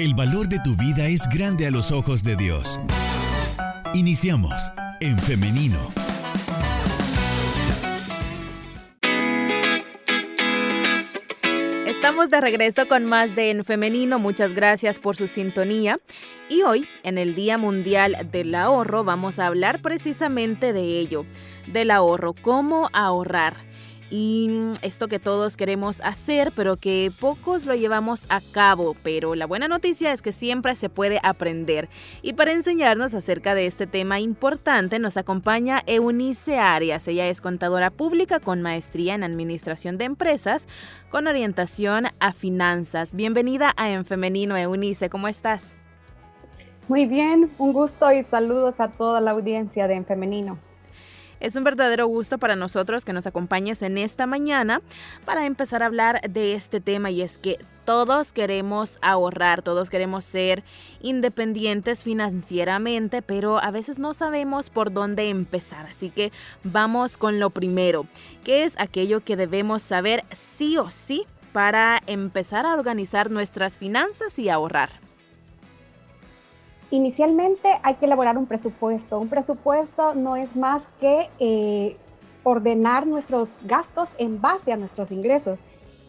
El 0.00 0.14
valor 0.14 0.48
de 0.48 0.58
tu 0.60 0.74
vida 0.76 1.08
es 1.08 1.28
grande 1.28 1.66
a 1.66 1.70
los 1.70 1.92
ojos 1.92 2.24
de 2.24 2.34
Dios. 2.34 2.80
Iniciamos 3.92 4.72
en 4.98 5.18
femenino. 5.18 5.76
Estamos 11.86 12.30
de 12.30 12.40
regreso 12.40 12.88
con 12.88 13.04
más 13.04 13.36
de 13.36 13.50
En 13.50 13.62
Femenino. 13.62 14.18
Muchas 14.18 14.54
gracias 14.54 14.98
por 14.98 15.16
su 15.16 15.28
sintonía. 15.28 16.00
Y 16.48 16.62
hoy, 16.62 16.88
en 17.02 17.18
el 17.18 17.34
Día 17.34 17.58
Mundial 17.58 18.26
del 18.32 18.54
Ahorro, 18.54 19.04
vamos 19.04 19.38
a 19.38 19.48
hablar 19.48 19.82
precisamente 19.82 20.72
de 20.72 20.98
ello, 20.98 21.26
del 21.66 21.90
ahorro, 21.90 22.32
cómo 22.32 22.88
ahorrar 22.94 23.58
y 24.10 24.50
esto 24.82 25.06
que 25.06 25.20
todos 25.20 25.56
queremos 25.56 26.00
hacer, 26.02 26.52
pero 26.54 26.76
que 26.76 27.12
pocos 27.20 27.64
lo 27.64 27.74
llevamos 27.74 28.26
a 28.28 28.40
cabo. 28.40 28.96
Pero 29.02 29.36
la 29.36 29.46
buena 29.46 29.68
noticia 29.68 30.12
es 30.12 30.20
que 30.20 30.32
siempre 30.32 30.74
se 30.74 30.88
puede 30.88 31.20
aprender. 31.22 31.88
Y 32.20 32.32
para 32.32 32.52
enseñarnos 32.52 33.14
acerca 33.14 33.54
de 33.54 33.66
este 33.66 33.86
tema 33.86 34.18
importante 34.18 34.98
nos 34.98 35.16
acompaña 35.16 35.82
Eunice 35.86 36.58
Arias. 36.58 37.06
Ella 37.06 37.28
es 37.28 37.40
contadora 37.40 37.90
pública 37.90 38.40
con 38.40 38.62
maestría 38.62 39.14
en 39.14 39.22
administración 39.22 39.96
de 39.96 40.06
empresas 40.06 40.66
con 41.10 41.26
orientación 41.26 42.06
a 42.18 42.32
finanzas. 42.32 43.14
Bienvenida 43.14 43.72
a 43.76 43.90
En 43.90 44.04
Femenino, 44.04 44.56
Eunice. 44.56 45.08
¿Cómo 45.08 45.28
estás? 45.28 45.76
Muy 46.88 47.06
bien, 47.06 47.50
un 47.58 47.72
gusto 47.72 48.10
y 48.10 48.24
saludos 48.24 48.74
a 48.78 48.88
toda 48.88 49.20
la 49.20 49.30
audiencia 49.30 49.86
de 49.86 49.94
En 49.94 50.04
Femenino. 50.04 50.58
Es 51.40 51.56
un 51.56 51.64
verdadero 51.64 52.06
gusto 52.06 52.36
para 52.36 52.54
nosotros 52.54 53.06
que 53.06 53.14
nos 53.14 53.26
acompañes 53.26 53.80
en 53.80 53.96
esta 53.96 54.26
mañana 54.26 54.82
para 55.24 55.46
empezar 55.46 55.82
a 55.82 55.86
hablar 55.86 56.20
de 56.28 56.54
este 56.54 56.80
tema 56.80 57.10
y 57.10 57.22
es 57.22 57.38
que 57.38 57.58
todos 57.86 58.30
queremos 58.30 58.98
ahorrar, 59.00 59.62
todos 59.62 59.88
queremos 59.88 60.26
ser 60.26 60.62
independientes 61.00 62.04
financieramente, 62.04 63.22
pero 63.22 63.58
a 63.58 63.70
veces 63.70 63.98
no 63.98 64.12
sabemos 64.12 64.68
por 64.68 64.92
dónde 64.92 65.30
empezar. 65.30 65.86
Así 65.86 66.10
que 66.10 66.30
vamos 66.62 67.16
con 67.16 67.40
lo 67.40 67.48
primero, 67.48 68.06
que 68.44 68.64
es 68.64 68.78
aquello 68.78 69.24
que 69.24 69.36
debemos 69.36 69.82
saber 69.82 70.24
sí 70.32 70.76
o 70.76 70.90
sí 70.90 71.24
para 71.52 72.02
empezar 72.06 72.66
a 72.66 72.74
organizar 72.74 73.30
nuestras 73.30 73.78
finanzas 73.78 74.38
y 74.38 74.50
ahorrar. 74.50 75.09
Inicialmente 76.90 77.68
hay 77.82 77.94
que 77.94 78.06
elaborar 78.06 78.36
un 78.36 78.46
presupuesto. 78.46 79.18
Un 79.18 79.28
presupuesto 79.28 80.14
no 80.14 80.36
es 80.36 80.56
más 80.56 80.82
que 80.98 81.30
eh, 81.38 81.96
ordenar 82.42 83.06
nuestros 83.06 83.62
gastos 83.64 84.10
en 84.18 84.40
base 84.40 84.72
a 84.72 84.76
nuestros 84.76 85.12
ingresos. 85.12 85.60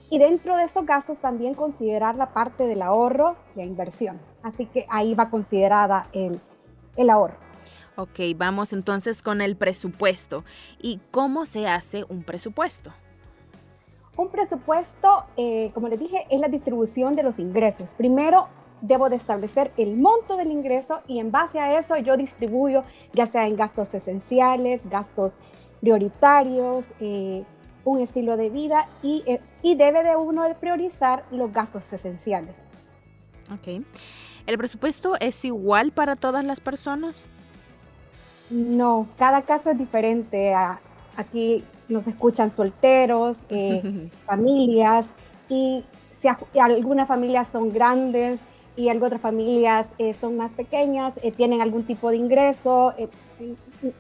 Y 0.09 0.17
dentro 0.17 0.57
de 0.57 0.63
esos 0.63 0.85
gastos 0.85 1.17
también 1.19 1.53
considerar 1.53 2.15
la 2.15 2.33
parte 2.33 2.65
del 2.65 2.81
ahorro, 2.81 3.35
la 3.55 3.63
inversión. 3.63 4.19
Así 4.43 4.65
que 4.65 4.85
ahí 4.89 5.13
va 5.13 5.29
considerada 5.29 6.07
el, 6.13 6.41
el 6.97 7.09
ahorro. 7.09 7.35
Ok, 7.95 8.19
vamos 8.35 8.73
entonces 8.73 9.21
con 9.21 9.41
el 9.41 9.55
presupuesto. 9.55 10.43
¿Y 10.81 10.99
cómo 11.11 11.45
se 11.45 11.67
hace 11.67 12.05
un 12.09 12.23
presupuesto? 12.23 12.91
Un 14.17 14.29
presupuesto, 14.29 15.25
eh, 15.37 15.71
como 15.73 15.87
les 15.87 15.99
dije, 15.99 16.25
es 16.29 16.39
la 16.39 16.47
distribución 16.47 17.15
de 17.15 17.23
los 17.23 17.39
ingresos. 17.39 17.93
Primero, 17.93 18.47
debo 18.81 19.09
de 19.09 19.15
establecer 19.15 19.71
el 19.77 19.95
monto 19.95 20.37
del 20.37 20.51
ingreso 20.51 21.01
y 21.07 21.19
en 21.19 21.31
base 21.31 21.59
a 21.59 21.79
eso 21.79 21.95
yo 21.97 22.17
distribuyo 22.17 22.83
ya 23.13 23.27
sea 23.27 23.47
en 23.47 23.55
gastos 23.55 23.93
esenciales, 23.93 24.81
gastos 24.89 25.33
prioritarios, 25.79 26.85
eh, 26.99 27.43
un 27.83 27.99
estilo 27.99 28.37
de 28.37 28.49
vida 28.49 28.87
y, 29.01 29.23
eh, 29.25 29.41
y, 29.63 29.75
debe 29.75 30.03
de 30.03 30.15
uno 30.15 30.43
de 30.43 30.53
priorizar 30.55 31.23
los 31.31 31.51
gastos 31.51 31.91
esenciales. 31.91 32.55
Ok. 33.51 33.83
¿El 34.45 34.57
presupuesto 34.57 35.15
es 35.19 35.43
igual 35.45 35.91
para 35.91 36.15
todas 36.15 36.45
las 36.45 36.59
personas? 36.59 37.27
No, 38.49 39.07
cada 39.17 39.43
caso 39.43 39.71
es 39.71 39.77
diferente. 39.77 40.53
Aquí 41.15 41.63
nos 41.87 42.07
escuchan 42.07 42.51
solteros, 42.51 43.37
eh, 43.49 44.09
familias 44.25 45.05
y 45.49 45.83
si 46.11 46.27
algunas 46.59 47.07
familias 47.07 47.47
son 47.47 47.73
grandes, 47.73 48.39
y 48.81 48.89
algo 48.89 49.05
otras 49.05 49.21
familias 49.21 49.85
eh, 49.99 50.15
son 50.15 50.37
más 50.37 50.51
pequeñas, 50.53 51.13
eh, 51.21 51.31
tienen 51.31 51.61
algún 51.61 51.83
tipo 51.83 52.09
de 52.09 52.17
ingreso, 52.17 52.93
eh, 52.97 53.07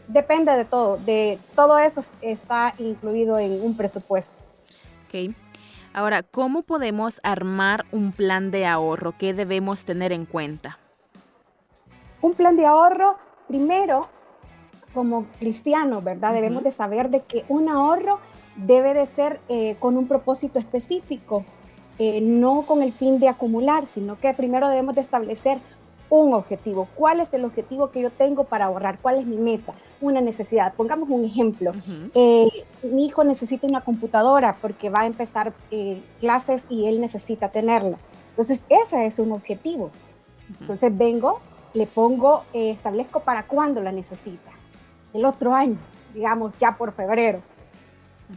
depende 0.07 0.51
de 0.53 0.65
todo, 0.65 0.97
de 0.97 1.37
todo 1.55 1.77
eso 1.77 2.03
está 2.21 2.73
incluido 2.79 3.37
en 3.37 3.61
un 3.61 3.77
presupuesto. 3.77 4.33
Ok. 5.05 5.35
Ahora, 5.93 6.23
¿cómo 6.23 6.63
podemos 6.63 7.19
armar 7.23 7.85
un 7.91 8.11
plan 8.11 8.49
de 8.49 8.65
ahorro? 8.65 9.13
¿Qué 9.19 9.35
debemos 9.35 9.85
tener 9.85 10.11
en 10.11 10.25
cuenta? 10.25 10.79
Un 12.21 12.33
plan 12.33 12.55
de 12.55 12.65
ahorro, 12.65 13.17
primero, 13.47 14.07
como 14.95 15.25
cristiano, 15.37 16.01
¿verdad? 16.01 16.33
Debemos 16.33 16.63
de 16.63 16.71
saber 16.71 17.09
de 17.09 17.21
que 17.21 17.45
un 17.49 17.69
ahorro 17.69 18.19
debe 18.55 18.93
de 18.93 19.05
ser 19.07 19.39
con 19.79 19.97
un 19.97 20.07
propósito 20.07 20.59
específico 20.59 21.45
eh, 22.03 22.19
no 22.19 22.63
con 22.63 22.81
el 22.81 22.93
fin 22.93 23.19
de 23.19 23.27
acumular, 23.27 23.85
sino 23.93 24.19
que 24.19 24.33
primero 24.33 24.67
debemos 24.67 24.95
de 24.95 25.01
establecer 25.01 25.59
un 26.09 26.33
objetivo. 26.33 26.87
¿Cuál 26.95 27.19
es 27.19 27.31
el 27.31 27.45
objetivo 27.45 27.91
que 27.91 28.01
yo 28.01 28.09
tengo 28.09 28.45
para 28.45 28.65
ahorrar? 28.65 28.97
¿Cuál 28.99 29.19
es 29.19 29.27
mi 29.27 29.37
meta? 29.37 29.75
Una 30.01 30.19
necesidad. 30.19 30.73
Pongamos 30.73 31.09
un 31.11 31.25
ejemplo. 31.25 31.73
Eh, 32.15 32.49
mi 32.81 33.05
hijo 33.05 33.23
necesita 33.23 33.67
una 33.67 33.81
computadora 33.81 34.57
porque 34.59 34.89
va 34.89 35.01
a 35.01 35.05
empezar 35.05 35.53
eh, 35.69 36.01
clases 36.19 36.63
y 36.69 36.87
él 36.87 36.99
necesita 37.01 37.49
tenerla. 37.49 37.99
Entonces, 38.31 38.61
ese 38.67 39.05
es 39.05 39.19
un 39.19 39.31
objetivo. 39.31 39.91
Entonces, 40.59 40.97
vengo, 40.97 41.39
le 41.75 41.85
pongo, 41.85 42.45
establezco 42.51 43.19
para 43.19 43.43
cuándo 43.43 43.79
la 43.79 43.91
necesita. 43.91 44.49
El 45.13 45.23
otro 45.23 45.53
año, 45.53 45.77
digamos 46.15 46.57
ya 46.57 46.77
por 46.77 46.93
febrero. 46.93 47.41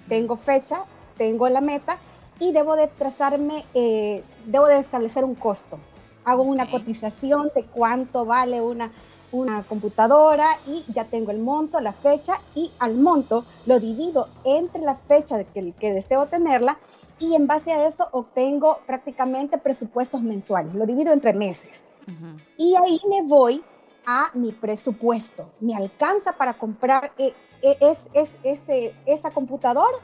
Tengo 0.06 0.36
fecha, 0.36 0.82
tengo 1.16 1.48
la 1.48 1.62
meta 1.62 1.96
y 2.40 2.52
debo 2.52 2.76
de 2.76 2.88
trazarme, 2.88 3.64
eh, 3.74 4.22
debo 4.46 4.66
de 4.66 4.78
establecer 4.78 5.24
un 5.24 5.34
costo. 5.34 5.78
Hago 6.24 6.42
una 6.42 6.70
cotización 6.70 7.50
de 7.54 7.64
cuánto 7.64 8.24
vale 8.24 8.60
una, 8.60 8.90
una 9.32 9.62
computadora 9.64 10.56
y 10.66 10.84
ya 10.92 11.04
tengo 11.04 11.30
el 11.30 11.38
monto, 11.38 11.80
la 11.80 11.92
fecha 11.92 12.40
y 12.54 12.72
al 12.78 12.94
monto 12.94 13.44
lo 13.66 13.78
divido 13.78 14.28
entre 14.44 14.80
la 14.82 14.96
fecha 14.96 15.36
de 15.36 15.44
que, 15.44 15.72
que 15.72 15.92
deseo 15.92 16.26
tenerla 16.26 16.78
y 17.18 17.34
en 17.34 17.46
base 17.46 17.72
a 17.72 17.86
eso 17.86 18.08
obtengo 18.12 18.78
prácticamente 18.86 19.58
presupuestos 19.58 20.22
mensuales. 20.22 20.74
Lo 20.74 20.86
divido 20.86 21.12
entre 21.12 21.32
meses. 21.32 21.82
Y 22.58 22.74
ahí 22.76 23.00
me 23.08 23.22
voy 23.22 23.62
a 24.04 24.30
mi 24.34 24.52
presupuesto. 24.52 25.46
¿Me 25.60 25.74
alcanza 25.74 26.32
para 26.32 26.54
comprar 26.54 27.12
eh, 27.16 27.32
eh, 27.62 27.78
es, 27.80 27.98
es, 28.12 28.28
ese, 28.42 28.94
esa 29.06 29.30
computadora? 29.30 29.96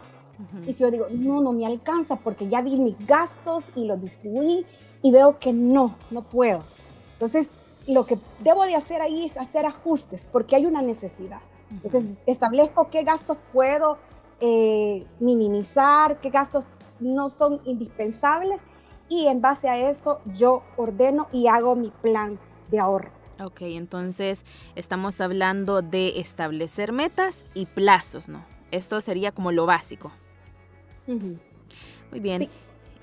Y 0.67 0.73
si 0.73 0.81
yo 0.81 0.91
digo, 0.91 1.07
no, 1.11 1.41
no 1.41 1.53
me 1.53 1.67
alcanza 1.67 2.17
porque 2.17 2.49
ya 2.49 2.63
vi 2.63 2.77
mis 2.77 2.97
gastos 3.07 3.67
y 3.75 3.85
los 3.85 4.01
distribuí 4.01 4.65
y 5.03 5.11
veo 5.11 5.39
que 5.39 5.53
no, 5.53 5.97
no 6.11 6.23
puedo. 6.23 6.63
Entonces, 7.15 7.49
lo 7.87 8.07
que 8.07 8.19
debo 8.41 8.65
de 8.65 8.75
hacer 8.75 9.01
ahí 9.01 9.27
es 9.27 9.37
hacer 9.37 9.67
ajustes 9.67 10.29
porque 10.33 10.57
hay 10.57 10.67
una 10.67 10.83
necesidad. 10.83 11.41
Entonces, 11.71 12.07
establezco 12.27 12.91
qué 12.91 13.05
gastos 13.05 13.37
puedo 13.53 13.99
eh, 14.41 15.07
minimizar, 15.21 16.21
qué 16.21 16.31
gastos 16.31 16.67
no 16.99 17.29
son 17.29 17.61
indispensables 17.65 18.61
y 19.09 19.27
en 19.27 19.41
base 19.41 19.69
a 19.69 19.91
eso 19.91 20.21
yo 20.35 20.63
ordeno 20.77 21.29
y 21.33 21.47
hago 21.47 21.77
mi 21.77 21.91
plan 21.91 22.39
de 22.71 22.79
ahorro. 22.79 23.11
Ok, 23.43 23.63
entonces 23.63 24.45
estamos 24.75 25.21
hablando 25.21 25.81
de 25.83 26.21
establecer 26.21 26.93
metas 26.93 27.47
y 27.55 27.67
plazos, 27.67 28.29
¿no? 28.29 28.45
Esto 28.71 29.01
sería 29.01 29.33
como 29.33 29.51
lo 29.51 29.67
básico. 29.67 30.13
Muy 31.07 32.21
bien. 32.21 32.49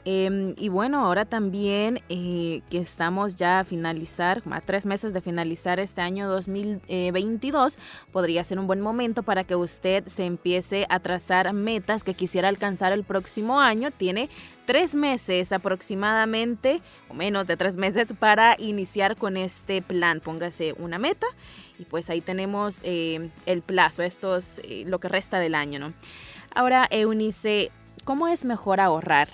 Em, 0.09 0.53
y 0.57 0.69
bueno, 0.69 1.05
ahora 1.05 1.25
también 1.25 1.99
eh, 2.07 2.61
que 2.69 2.77
estamos 2.77 3.35
ya 3.35 3.59
a 3.59 3.65
finalizar, 3.65 4.41
a 4.49 4.61
tres 4.61 4.85
meses 4.85 5.11
de 5.11 5.19
finalizar 5.19 5.81
este 5.81 5.99
año 5.99 6.29
2022, 6.29 7.77
podría 8.13 8.45
ser 8.45 8.57
un 8.57 8.67
buen 8.67 8.79
momento 8.79 9.23
para 9.23 9.43
que 9.43 9.57
usted 9.57 10.07
se 10.07 10.25
empiece 10.25 10.85
a 10.87 11.01
trazar 11.01 11.51
metas 11.51 12.05
que 12.05 12.13
quisiera 12.13 12.47
alcanzar 12.47 12.93
el 12.93 13.03
próximo 13.03 13.59
año. 13.59 13.91
Tiene 13.91 14.29
tres 14.63 14.95
meses 14.95 15.51
aproximadamente, 15.51 16.81
o 17.09 17.13
menos 17.13 17.45
de 17.45 17.57
tres 17.57 17.75
meses, 17.75 18.13
para 18.17 18.55
iniciar 18.59 19.17
con 19.17 19.35
este 19.35 19.81
plan. 19.81 20.21
Póngase 20.21 20.73
una 20.79 20.99
meta 20.99 21.27
y 21.77 21.83
pues 21.83 22.09
ahí 22.09 22.21
tenemos 22.21 22.79
eh, 22.85 23.29
el 23.45 23.61
plazo, 23.61 24.03
esto 24.03 24.37
es 24.37 24.61
eh, 24.63 24.85
lo 24.87 24.99
que 24.99 25.09
resta 25.09 25.37
del 25.39 25.53
año, 25.53 25.79
¿no? 25.79 25.93
Ahora, 26.55 26.87
Eunice, 26.89 27.71
¿Cómo 28.07 28.29
es 28.29 28.45
mejor 28.45 28.79
ahorrar? 28.79 29.27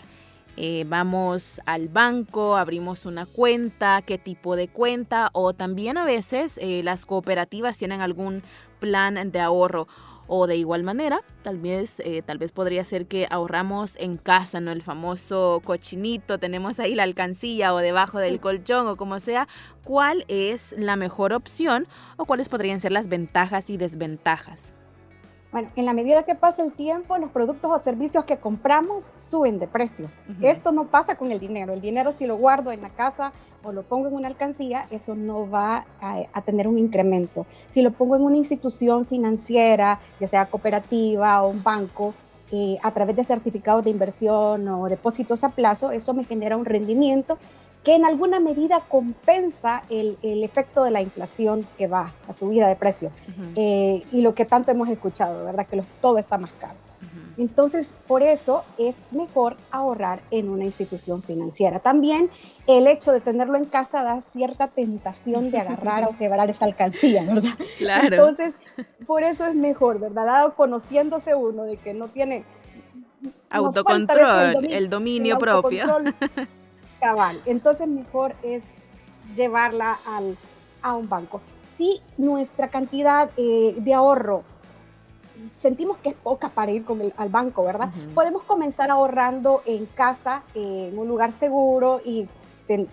Eh, 0.57 0.83
vamos 0.87 1.61
al 1.67 1.89
banco, 1.89 2.57
abrimos 2.57 3.05
una 3.05 3.27
cuenta, 3.27 4.01
qué 4.01 4.17
tipo 4.17 4.55
de 4.55 4.67
cuenta 4.67 5.29
o 5.33 5.53
también 5.53 5.95
a 5.99 6.05
veces 6.05 6.57
eh, 6.59 6.81
las 6.81 7.05
cooperativas 7.05 7.77
tienen 7.77 8.01
algún 8.01 8.41
plan 8.79 9.31
de 9.31 9.39
ahorro 9.39 9.87
O 10.25 10.47
de 10.47 10.57
igual 10.57 10.81
manera, 10.81 11.21
tal 11.43 11.59
vez, 11.59 11.99
eh, 11.99 12.23
tal 12.25 12.39
vez 12.39 12.51
podría 12.51 12.83
ser 12.83 13.05
que 13.05 13.27
ahorramos 13.29 13.95
en 13.99 14.17
casa, 14.17 14.59
¿no? 14.59 14.71
El 14.71 14.81
famoso 14.81 15.61
cochinito, 15.63 16.39
tenemos 16.39 16.79
ahí 16.79 16.95
la 16.95 17.03
alcancía 17.03 17.75
o 17.75 17.77
debajo 17.77 18.17
del 18.17 18.39
colchón 18.39 18.87
o 18.87 18.95
como 18.95 19.19
sea. 19.19 19.47
¿Cuál 19.83 20.25
es 20.29 20.73
la 20.79 20.95
mejor 20.95 21.31
opción 21.33 21.87
o 22.17 22.25
cuáles 22.25 22.49
podrían 22.49 22.81
ser 22.81 22.91
las 22.91 23.07
ventajas 23.07 23.69
y 23.69 23.77
desventajas? 23.77 24.73
Bueno, 25.53 25.69
en 25.75 25.85
la 25.85 25.93
medida 25.93 26.23
que 26.23 26.33
pasa 26.33 26.63
el 26.63 26.71
tiempo, 26.71 27.15
los 27.19 27.29
productos 27.29 27.69
o 27.71 27.77
servicios 27.77 28.25
que 28.25 28.37
compramos 28.37 29.13
suben 29.17 29.59
de 29.59 29.67
precio. 29.67 30.09
Esto 30.41 30.71
no 30.71 30.85
pasa 30.85 31.15
con 31.15 31.31
el 31.31 31.39
dinero. 31.39 31.73
El 31.73 31.79
dinero 31.79 32.11
si 32.11 32.25
lo 32.25 32.37
guardo 32.37 32.71
en 32.71 32.81
la 32.81 32.89
casa 32.89 33.31
o 33.61 33.71
lo 33.71 33.83
pongo 33.83 34.07
en 34.07 34.15
una 34.15 34.29
alcancía, 34.29 34.87
eso 34.89 35.13
no 35.13 35.47
va 35.47 35.85
a, 36.01 36.41
tener 36.41 36.67
un 36.67 36.79
incremento. 36.79 37.45
Si 37.69 37.83
lo 37.83 37.91
pongo 37.91 38.15
en 38.15 38.23
una 38.23 38.37
institución 38.37 39.05
financiera, 39.05 39.99
ya 40.19 40.27
sea 40.27 40.47
cooperativa 40.47 41.43
o 41.43 41.49
un 41.49 41.61
banco, 41.61 42.15
eh, 42.51 42.79
a 42.81 42.91
través 42.91 43.15
de 43.15 43.23
certificados 43.23 43.83
de 43.83 43.91
inversión 43.91 44.67
o 44.67 44.89
depósitos 44.89 45.43
a 45.43 45.49
plazo, 45.49 45.91
eso 45.91 46.15
me 46.15 46.23
genera 46.23 46.57
un 46.57 46.65
rendimiento 46.65 47.37
que 47.83 47.95
en 47.95 48.05
alguna 48.05 48.39
medida 48.39 48.81
compensa 48.87 49.83
el, 49.89 50.17
efecto 50.21 50.83
de 50.83 50.91
la 50.91 51.01
inflación 51.01 51.67
que 51.77 51.87
va, 51.87 52.13
a 52.27 52.33
subida 52.33 52.67
de 52.67 52.75
precios 52.75 53.11
eh, 53.55 54.03
y 54.11 54.21
lo 54.21 54.33
que 54.33 54.45
tanto 54.45 54.71
hemos 54.71 54.89
escuchado, 54.89 55.43
¿verdad? 55.45 55.67
Que 55.67 55.83
todo 56.01 56.17
está 56.17 56.37
más 56.37 56.53
caro. 56.53 56.75
Entonces, 57.35 57.91
por 58.07 58.21
eso 58.21 58.63
es 58.77 58.95
mejor 59.11 59.57
ahorrar 59.71 60.21
en 60.29 60.49
una 60.49 60.65
institución 60.65 61.23
financiera. 61.23 61.79
También 61.79 62.29
el 62.67 62.87
hecho 62.87 63.11
de 63.11 63.21
tenerlo 63.21 63.57
en 63.57 63.65
casa 63.65 64.03
da 64.03 64.21
cierta 64.33 64.67
tentación 64.67 65.49
de 65.49 65.57
agarrar 65.57 66.07
o 66.07 66.15
quebrar 66.19 66.49
esa 66.51 66.65
alcancía, 66.65 67.23
¿verdad? 67.23 67.53
Claro. 67.79 68.27
Entonces, 68.27 68.53
por 69.07 69.23
eso 69.23 69.45
es 69.45 69.55
mejor, 69.55 69.99
¿verdad? 69.99 70.25
Dado 70.25 70.53
conociéndose 70.53 71.33
uno 71.33 71.63
de 71.63 71.77
que 71.77 71.93
no 71.93 72.07
tiene 72.07 72.43
autocontrol, 73.49 74.65
el 74.65 74.89
dominio, 74.89 75.37
propio. 75.39 75.85
Entonces 77.45 77.87
mejor 77.87 78.33
es 78.43 78.63
llevarla 79.35 79.99
al, 80.05 80.37
a 80.81 80.95
un 80.95 81.09
banco. 81.09 81.41
Si 81.77 82.01
nuestra 82.17 82.67
cantidad 82.69 83.29
eh, 83.37 83.75
de 83.77 83.93
ahorro 83.93 84.43
sentimos 85.55 85.97
que 85.97 86.09
es 86.09 86.15
poca 86.15 86.49
para 86.49 86.71
ir 86.71 86.83
con 86.85 87.13
al 87.17 87.29
banco, 87.29 87.63
¿verdad? 87.63 87.89
Podemos 88.13 88.43
comenzar 88.43 88.91
ahorrando 88.91 89.61
en 89.65 89.85
casa, 89.87 90.43
en 90.53 90.97
un 90.97 91.07
lugar 91.07 91.31
seguro 91.31 92.01
y 92.05 92.27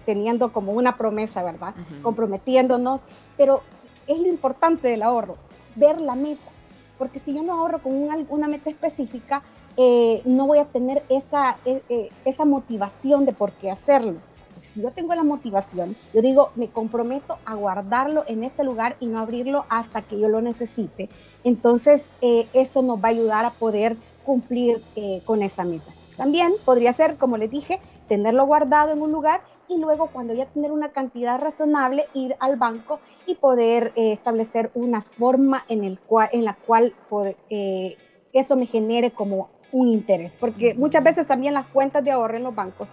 teniendo 0.04 0.52
como 0.52 0.72
una 0.72 0.96
promesa, 0.96 1.42
¿verdad? 1.42 1.74
Comprometiéndonos, 2.02 3.04
pero 3.36 3.62
es 4.06 4.18
lo 4.18 4.26
importante 4.26 4.88
del 4.88 5.02
ahorro, 5.02 5.36
ver 5.76 6.00
la 6.00 6.14
meta, 6.14 6.50
porque 6.98 7.20
si 7.20 7.34
yo 7.34 7.42
no 7.42 7.52
ahorro 7.52 7.80
con 7.80 7.92
una 8.28 8.48
meta 8.48 8.70
específica, 8.70 9.42
eh, 9.82 10.21
no 10.27 10.47
voy 10.47 10.59
a 10.59 10.67
tener 10.67 11.03
esa, 11.09 11.56
e, 11.65 11.81
e, 11.88 12.11
esa 12.27 12.44
motivación 12.44 13.25
de 13.25 13.32
por 13.32 13.53
qué 13.53 13.71
hacerlo. 13.71 14.21
Si 14.59 14.82
yo 14.82 14.91
tengo 14.91 15.15
la 15.15 15.25
motivación, 15.25 15.97
yo 16.12 16.21
digo, 16.21 16.50
me 16.55 16.69
comprometo 16.69 17.38
a 17.47 17.55
guardarlo 17.55 18.25
en 18.27 18.44
este 18.44 18.62
lugar 18.62 18.97
y 19.00 19.06
no 19.06 19.19
abrirlo 19.19 19.65
hasta 19.71 20.03
que 20.03 20.21
yo 20.21 20.29
lo 20.29 20.43
necesite. 20.43 21.09
Entonces, 21.44 22.05
eh, 22.21 22.47
eso 22.53 22.82
nos 22.82 22.99
va 22.99 23.09
a 23.09 23.12
ayudar 23.12 23.47
a 23.47 23.53
poder 23.53 23.97
cumplir 24.27 24.82
eh, 24.97 25.23
con 25.25 25.43
esa 25.43 25.65
meta. 25.65 25.91
También 26.19 26.53
podría 26.67 26.93
ser, 26.93 27.17
como 27.17 27.38
les 27.38 27.50
dije, 27.50 27.81
tenerlo 28.06 28.44
guardado 28.44 28.93
en 28.93 29.00
un 29.00 29.12
lugar 29.12 29.41
y 29.67 29.79
luego 29.79 30.11
cuando 30.12 30.35
ya 30.35 30.44
tener 30.44 30.73
una 30.73 30.91
cantidad 30.91 31.41
razonable, 31.41 32.05
ir 32.12 32.37
al 32.38 32.56
banco 32.56 32.99
y 33.27 33.37
poder 33.37 33.94
establecer 33.97 34.71
una 34.75 35.00
forma 35.00 35.65
en, 35.69 35.85
el 35.85 35.99
cual, 36.00 36.29
en 36.32 36.44
la 36.44 36.59
cual 36.67 36.93
eso 38.32 38.56
me 38.56 38.67
genere 38.67 39.12
como 39.12 39.49
un 39.72 39.88
interés, 39.88 40.37
porque 40.38 40.75
muchas 40.75 41.02
veces 41.02 41.26
también 41.26 41.55
las 41.55 41.67
cuentas 41.67 42.05
de 42.05 42.11
ahorro 42.11 42.37
en 42.37 42.43
los 42.44 42.55
bancos 42.55 42.88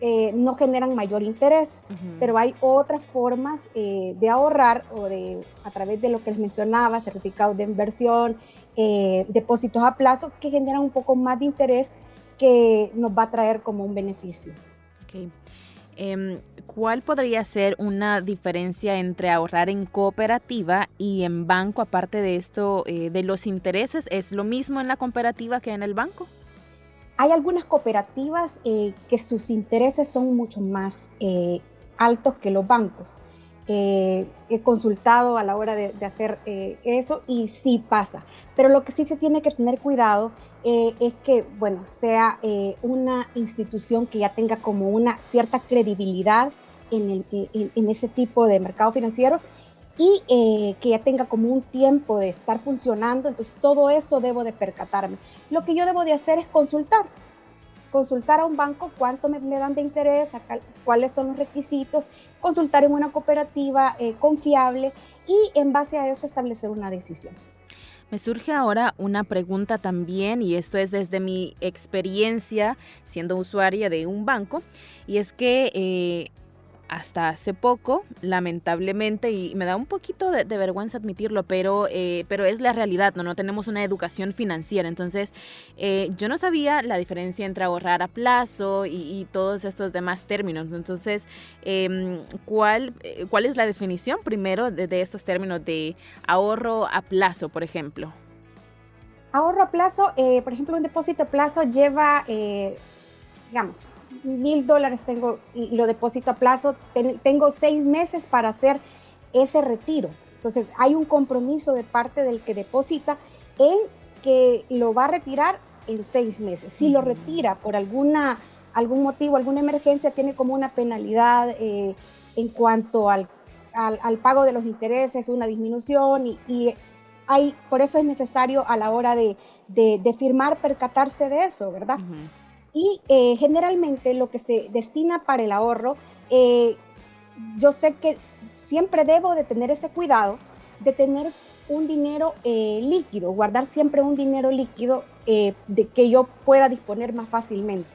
eh, 0.00 0.30
no 0.32 0.54
generan 0.54 0.94
mayor 0.94 1.24
interés, 1.24 1.80
pero 2.20 2.38
hay 2.38 2.54
otras 2.60 3.02
formas 3.06 3.60
eh, 3.74 4.14
de 4.20 4.28
ahorrar 4.28 4.84
o 4.92 5.06
de 5.06 5.44
a 5.64 5.70
través 5.72 6.00
de 6.00 6.08
lo 6.08 6.22
que 6.22 6.30
les 6.30 6.38
mencionaba, 6.38 7.00
certificados 7.00 7.56
de 7.56 7.64
inversión, 7.64 8.36
eh, 8.76 9.26
depósitos 9.28 9.82
a 9.82 9.96
plazo, 9.96 10.30
que 10.40 10.50
generan 10.50 10.82
un 10.82 10.90
poco 10.90 11.16
más 11.16 11.40
de 11.40 11.46
interés 11.46 11.90
que 12.38 12.92
nos 12.94 13.10
va 13.10 13.24
a 13.24 13.30
traer 13.32 13.60
como 13.60 13.84
un 13.84 13.92
beneficio. 13.92 14.52
Okay. 15.04 15.32
Em, 16.00 16.40
¿Cuál 16.66 17.02
podría 17.02 17.42
ser 17.42 17.74
una 17.80 18.20
diferencia 18.20 19.00
entre 19.00 19.30
ahorrar 19.30 19.68
en 19.68 19.84
cooperativa 19.84 20.88
y 20.96 21.24
en 21.24 21.48
banco? 21.48 21.82
Aparte 21.82 22.20
de 22.20 22.36
esto, 22.36 22.84
eh, 22.86 23.10
de 23.10 23.24
los 23.24 23.48
intereses, 23.48 24.06
¿es 24.12 24.30
lo 24.30 24.44
mismo 24.44 24.80
en 24.80 24.86
la 24.86 24.96
cooperativa 24.96 25.60
que 25.60 25.72
en 25.72 25.82
el 25.82 25.94
banco? 25.94 26.28
Hay 27.16 27.32
algunas 27.32 27.64
cooperativas 27.64 28.52
eh, 28.64 28.94
que 29.08 29.18
sus 29.18 29.50
intereses 29.50 30.08
son 30.08 30.36
mucho 30.36 30.60
más 30.60 30.94
eh, 31.18 31.60
altos 31.96 32.34
que 32.36 32.52
los 32.52 32.64
bancos. 32.64 33.08
he 33.66 34.60
consultado 34.62 35.36
a 35.36 35.42
la 35.42 35.56
hora 35.56 35.74
de, 35.74 35.92
de 35.92 36.06
hacer 36.06 36.38
eso 36.84 37.22
y 37.26 37.48
sí 37.48 37.84
pasa. 37.88 38.20
Pero 38.54 38.68
lo 38.68 38.84
que 38.84 38.92
sí 38.92 39.04
se 39.04 39.16
tiene 39.16 39.42
que 39.42 39.50
tener 39.50 39.78
cuidado 39.78 40.30
eh, 40.64 40.94
es 40.98 41.14
que, 41.24 41.44
bueno, 41.58 41.84
sea 41.86 42.38
eh, 42.42 42.76
una 42.82 43.28
institución 43.34 44.06
que 44.06 44.18
ya 44.18 44.34
tenga 44.34 44.56
como 44.56 44.88
una 44.88 45.18
cierta 45.30 45.60
credibilidad 45.60 46.50
en, 46.90 47.24
en, 47.30 47.90
ese 47.90 48.08
tipo 48.08 48.46
de 48.46 48.58
mercado 48.58 48.92
financiero 48.92 49.40
y 49.98 50.22
eh, 50.28 50.74
que 50.80 50.90
ya 50.90 51.00
tenga 51.00 51.26
como 51.26 51.48
un 51.48 51.62
tiempo 51.62 52.18
de 52.18 52.30
estar 52.30 52.58
funcionando. 52.60 53.28
Entonces, 53.28 53.56
todo 53.60 53.90
eso 53.90 54.20
debo 54.20 54.42
de 54.42 54.52
percatarme. 54.52 55.18
Lo 55.50 55.64
que 55.64 55.74
yo 55.74 55.86
debo 55.86 56.04
de 56.04 56.12
hacer 56.12 56.38
es 56.38 56.46
consultar. 56.46 57.06
Consultar 57.92 58.40
a 58.40 58.44
un 58.44 58.56
banco 58.56 58.90
cuánto 58.98 59.28
me, 59.28 59.40
dan 59.58 59.74
de 59.74 59.80
interés, 59.80 60.28
cuáles 60.84 61.12
son 61.12 61.28
los 61.28 61.36
requisitos, 61.38 62.04
consultar 62.40 62.84
en 62.84 62.92
una 62.92 63.10
cooperativa 63.10 63.96
confiable 64.18 64.92
y 65.26 65.58
en 65.58 65.72
base 65.72 65.96
a 65.98 66.06
eso 66.10 66.26
establecer 66.26 66.68
una 66.68 66.90
decisión. 66.90 67.34
Me 68.10 68.18
surge 68.18 68.52
ahora 68.52 68.94
una 68.96 69.22
pregunta 69.22 69.76
también, 69.76 70.40
y 70.40 70.54
esto 70.54 70.78
es 70.78 70.90
desde 70.90 71.20
mi 71.20 71.54
experiencia 71.60 72.78
siendo 73.04 73.36
usuaria 73.36 73.90
de 73.90 74.06
un 74.06 74.24
banco, 74.24 74.62
y 75.06 75.18
es 75.18 75.32
que 75.32 75.70
eh, 75.74 76.30
hasta 76.88 77.28
hace 77.28 77.54
poco, 77.54 78.04
lamentablemente, 78.22 79.30
y 79.30 79.54
me 79.54 79.64
da 79.64 79.76
un 79.76 79.86
poquito 79.86 80.30
de, 80.30 80.44
vergüenza 80.44 80.98
admitirlo, 80.98 81.42
pero, 81.42 81.86
eh, 81.90 82.24
pero 82.28 82.44
es 82.44 82.60
la 82.60 82.72
realidad, 82.72 83.14
¿no? 83.14 83.22
No 83.22 83.34
tenemos 83.34 83.68
una 83.68 83.84
educación 83.84 84.32
financiera. 84.32 84.88
Entonces, 84.88 85.32
eh, 85.76 86.10
yo 86.16 86.28
no 86.28 86.38
sabía 86.38 86.82
la 86.82 86.96
diferencia 86.96 87.46
entre 87.46 87.64
ahorrar 87.64 88.02
a 88.02 88.08
plazo 88.08 88.86
y, 88.86 89.26
todos 89.32 89.64
estos 89.64 89.92
demás 89.92 90.26
términos. 90.26 90.72
Entonces, 90.72 91.26
em, 91.62 92.20
¿cuál, 92.46 92.94
eh, 93.02 93.26
¿cuál 93.28 93.44
es 93.44 93.56
la 93.56 93.66
definición 93.66 94.20
primero 94.24 94.70
de, 94.70 94.86
de 94.86 95.00
estos 95.02 95.24
términos 95.24 95.64
de 95.64 95.96
ahorro 96.26 96.86
a 96.86 97.02
plazo, 97.02 97.48
por 97.48 97.62
ejemplo? 97.62 98.12
Ahorro 99.32 99.62
a 99.62 99.70
plazo, 99.70 100.12
por 100.42 100.52
ejemplo, 100.52 100.76
un 100.76 100.82
depósito 100.82 101.24
a 101.24 101.26
plazo 101.26 101.62
lleva, 101.64 102.24
digamos, 103.50 103.84
mil 104.24 104.66
dólares 104.66 105.02
tengo 105.04 105.38
y 105.54 105.68
lo 105.76 105.86
deposito 105.86 106.30
a 106.30 106.34
plazo, 106.34 106.76
tengo 107.22 107.50
seis 107.50 107.84
meses 107.84 108.26
para 108.26 108.50
hacer 108.50 108.80
ese 109.32 109.60
retiro. 109.60 110.10
Entonces 110.36 110.66
hay 110.76 110.94
un 110.94 111.04
compromiso 111.04 111.72
de 111.72 111.84
parte 111.84 112.22
del 112.22 112.40
que 112.40 112.54
deposita 112.54 113.18
en 113.58 113.78
que 114.22 114.64
lo 114.68 114.94
va 114.94 115.04
a 115.04 115.08
retirar 115.08 115.58
en 115.86 116.04
seis 116.04 116.40
meses. 116.40 116.72
Si 116.74 116.88
lo 116.90 117.00
retira 117.00 117.56
por 117.56 117.74
alguna, 117.76 118.38
algún 118.74 119.02
motivo, 119.02 119.36
alguna 119.36 119.60
emergencia, 119.60 120.10
tiene 120.10 120.34
como 120.34 120.54
una 120.54 120.70
penalidad 120.70 121.50
eh, 121.58 121.94
en 122.36 122.48
cuanto 122.48 123.10
al, 123.10 123.28
al, 123.72 124.18
pago 124.18 124.44
de 124.44 124.52
los 124.52 124.64
intereses, 124.64 125.28
una 125.28 125.46
disminución 125.46 126.38
y, 126.46 126.74
hay, 127.30 127.54
por 127.68 127.82
eso 127.82 127.98
es 127.98 128.06
necesario 128.06 128.66
a 128.66 128.78
la 128.78 128.90
hora 128.90 129.14
de, 129.14 129.36
de, 129.68 130.14
firmar 130.18 130.62
percatarse 130.62 131.28
de 131.28 131.44
eso, 131.44 131.70
¿verdad? 131.70 131.98
Y 132.74 133.00
eh, 133.08 133.36
generalmente 133.38 134.14
lo 134.14 134.30
que 134.30 134.38
se 134.38 134.68
destina 134.70 135.24
para 135.24 135.42
el 135.42 135.52
ahorro, 135.52 135.96
eh, 136.30 136.76
yo 137.58 137.72
sé 137.72 137.94
que 137.94 138.16
siempre 138.66 139.04
debo 139.04 139.34
de 139.34 139.44
tener 139.44 139.70
ese 139.70 139.88
cuidado 139.88 140.38
de 140.80 140.92
tener 140.92 141.32
un 141.68 141.86
dinero 141.86 142.34
eh, 142.44 142.80
líquido, 142.82 143.32
guardar 143.32 143.66
siempre 143.66 144.02
un 144.02 144.16
dinero 144.16 144.50
líquido 144.50 145.04
de 145.26 145.86
que 145.94 146.08
yo 146.08 146.24
pueda 146.46 146.70
disponer 146.70 147.12
más 147.12 147.28
fácilmente. 147.28 147.90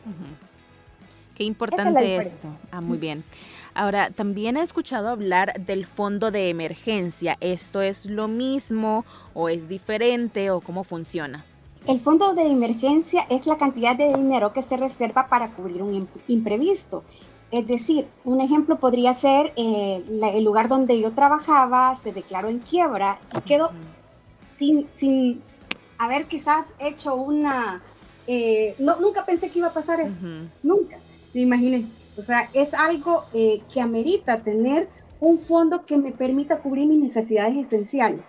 Qué 1.34 1.44
importante 1.46 2.18
esto. 2.18 2.48
Ah, 2.70 2.80
muy 2.80 3.00
bien. 3.00 3.24
Ahora, 3.74 4.12
también 4.12 4.56
he 4.56 4.62
escuchado 4.62 5.10
hablar 5.10 5.60
del 5.66 5.88
fondo 5.88 6.30
de 6.30 6.50
emergencia. 6.50 7.38
¿Esto 7.40 7.82
es 7.82 8.06
lo 8.06 8.28
mismo 8.28 9.04
o 9.34 9.50
es 9.50 9.68
diferente 9.68 10.52
o 10.52 10.62
cómo 10.62 10.84
funciona? 10.84 11.44
El 11.86 12.00
fondo 12.00 12.34
de 12.34 12.48
emergencia 12.48 13.26
es 13.30 13.46
la 13.46 13.58
cantidad 13.58 13.94
de 13.96 14.14
dinero 14.14 14.54
que 14.54 14.62
se 14.62 14.78
reserva 14.78 15.28
para 15.28 15.50
cubrir 15.50 15.84
un 15.84 16.08
imprevisto. 16.30 17.04
Es 17.52 17.68
decir, 17.68 18.08
un 18.24 18.40
ejemplo 18.40 18.80
podría 18.80 19.14
ser 19.14 19.52
eh, 19.58 20.02
el 20.08 20.44
lugar 20.44 20.70
donde 20.70 21.00
yo 21.00 21.14
trabajaba 21.14 21.96
se 21.96 22.14
declaró 22.14 22.50
en 22.50 22.60
quiebra 22.60 23.20
y 23.38 23.42
quedó 23.42 23.72
sin, 24.44 24.88
sin 24.94 25.42
haber 25.98 26.28
quizás 26.28 26.66
hecho 26.80 27.16
una... 27.16 27.84
Eh, 28.28 28.76
no, 28.80 29.02
nunca 29.02 29.26
pensé 29.26 29.50
que 29.50 29.60
iba 29.60 29.68
a 29.68 29.74
pasar 29.74 30.00
eso, 30.00 30.16
nunca, 30.64 30.98
me 31.34 31.42
imaginé. 31.42 31.86
O 32.18 32.22
sea, 32.22 32.50
es 32.54 32.74
algo 32.74 33.26
eh, 33.34 33.62
que 33.74 33.82
amerita 33.82 34.42
tener 34.42 34.88
un 35.20 35.40
fondo 35.40 35.86
que 35.86 35.98
me 35.98 36.14
permita 36.14 36.60
cubrir 36.60 36.88
mis 36.88 37.00
necesidades 37.00 37.58
esenciales. 37.58 38.26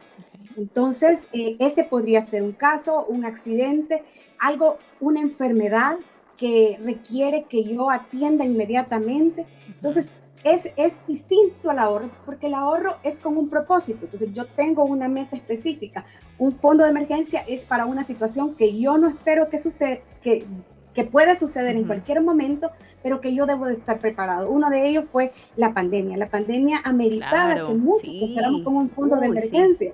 Entonces, 0.56 1.26
eh, 1.32 1.56
ese 1.58 1.84
podría 1.84 2.22
ser 2.22 2.42
un 2.42 2.52
caso, 2.52 3.04
un 3.08 3.24
accidente, 3.24 4.02
algo, 4.38 4.78
una 5.00 5.20
enfermedad 5.20 5.96
que 6.36 6.78
requiere 6.82 7.44
que 7.44 7.64
yo 7.64 7.90
atienda 7.90 8.44
inmediatamente. 8.44 9.46
Entonces, 9.68 10.12
es, 10.44 10.70
es 10.76 10.94
distinto 11.06 11.70
al 11.70 11.78
ahorro, 11.78 12.10
porque 12.26 12.48
el 12.48 12.54
ahorro 12.54 12.96
es 13.02 13.18
con 13.18 13.36
un 13.36 13.48
propósito. 13.48 14.00
Entonces, 14.04 14.32
yo 14.32 14.46
tengo 14.46 14.84
una 14.84 15.08
meta 15.08 15.36
específica. 15.36 16.04
Un 16.38 16.52
fondo 16.52 16.84
de 16.84 16.90
emergencia 16.90 17.44
es 17.48 17.64
para 17.64 17.86
una 17.86 18.04
situación 18.04 18.54
que 18.54 18.78
yo 18.78 18.98
no 18.98 19.08
espero 19.08 19.48
que 19.48 19.58
suceda, 19.58 19.98
que, 20.22 20.44
que 20.92 21.04
puede 21.04 21.36
suceder 21.36 21.76
en 21.76 21.84
cualquier 21.84 22.22
momento, 22.22 22.70
pero 23.02 23.20
que 23.20 23.34
yo 23.34 23.46
debo 23.46 23.66
de 23.66 23.74
estar 23.74 23.98
preparado. 23.98 24.50
Uno 24.50 24.70
de 24.70 24.86
ellos 24.86 25.06
fue 25.08 25.32
la 25.56 25.74
pandemia. 25.74 26.16
La 26.16 26.28
pandemia 26.28 26.80
ameritaba 26.84 27.54
que 27.54 27.74
muchos 27.74 28.02
sí. 28.02 28.34
con 28.64 28.76
un 28.76 28.90
fondo 28.90 29.16
de 29.16 29.26
emergencia, 29.26 29.92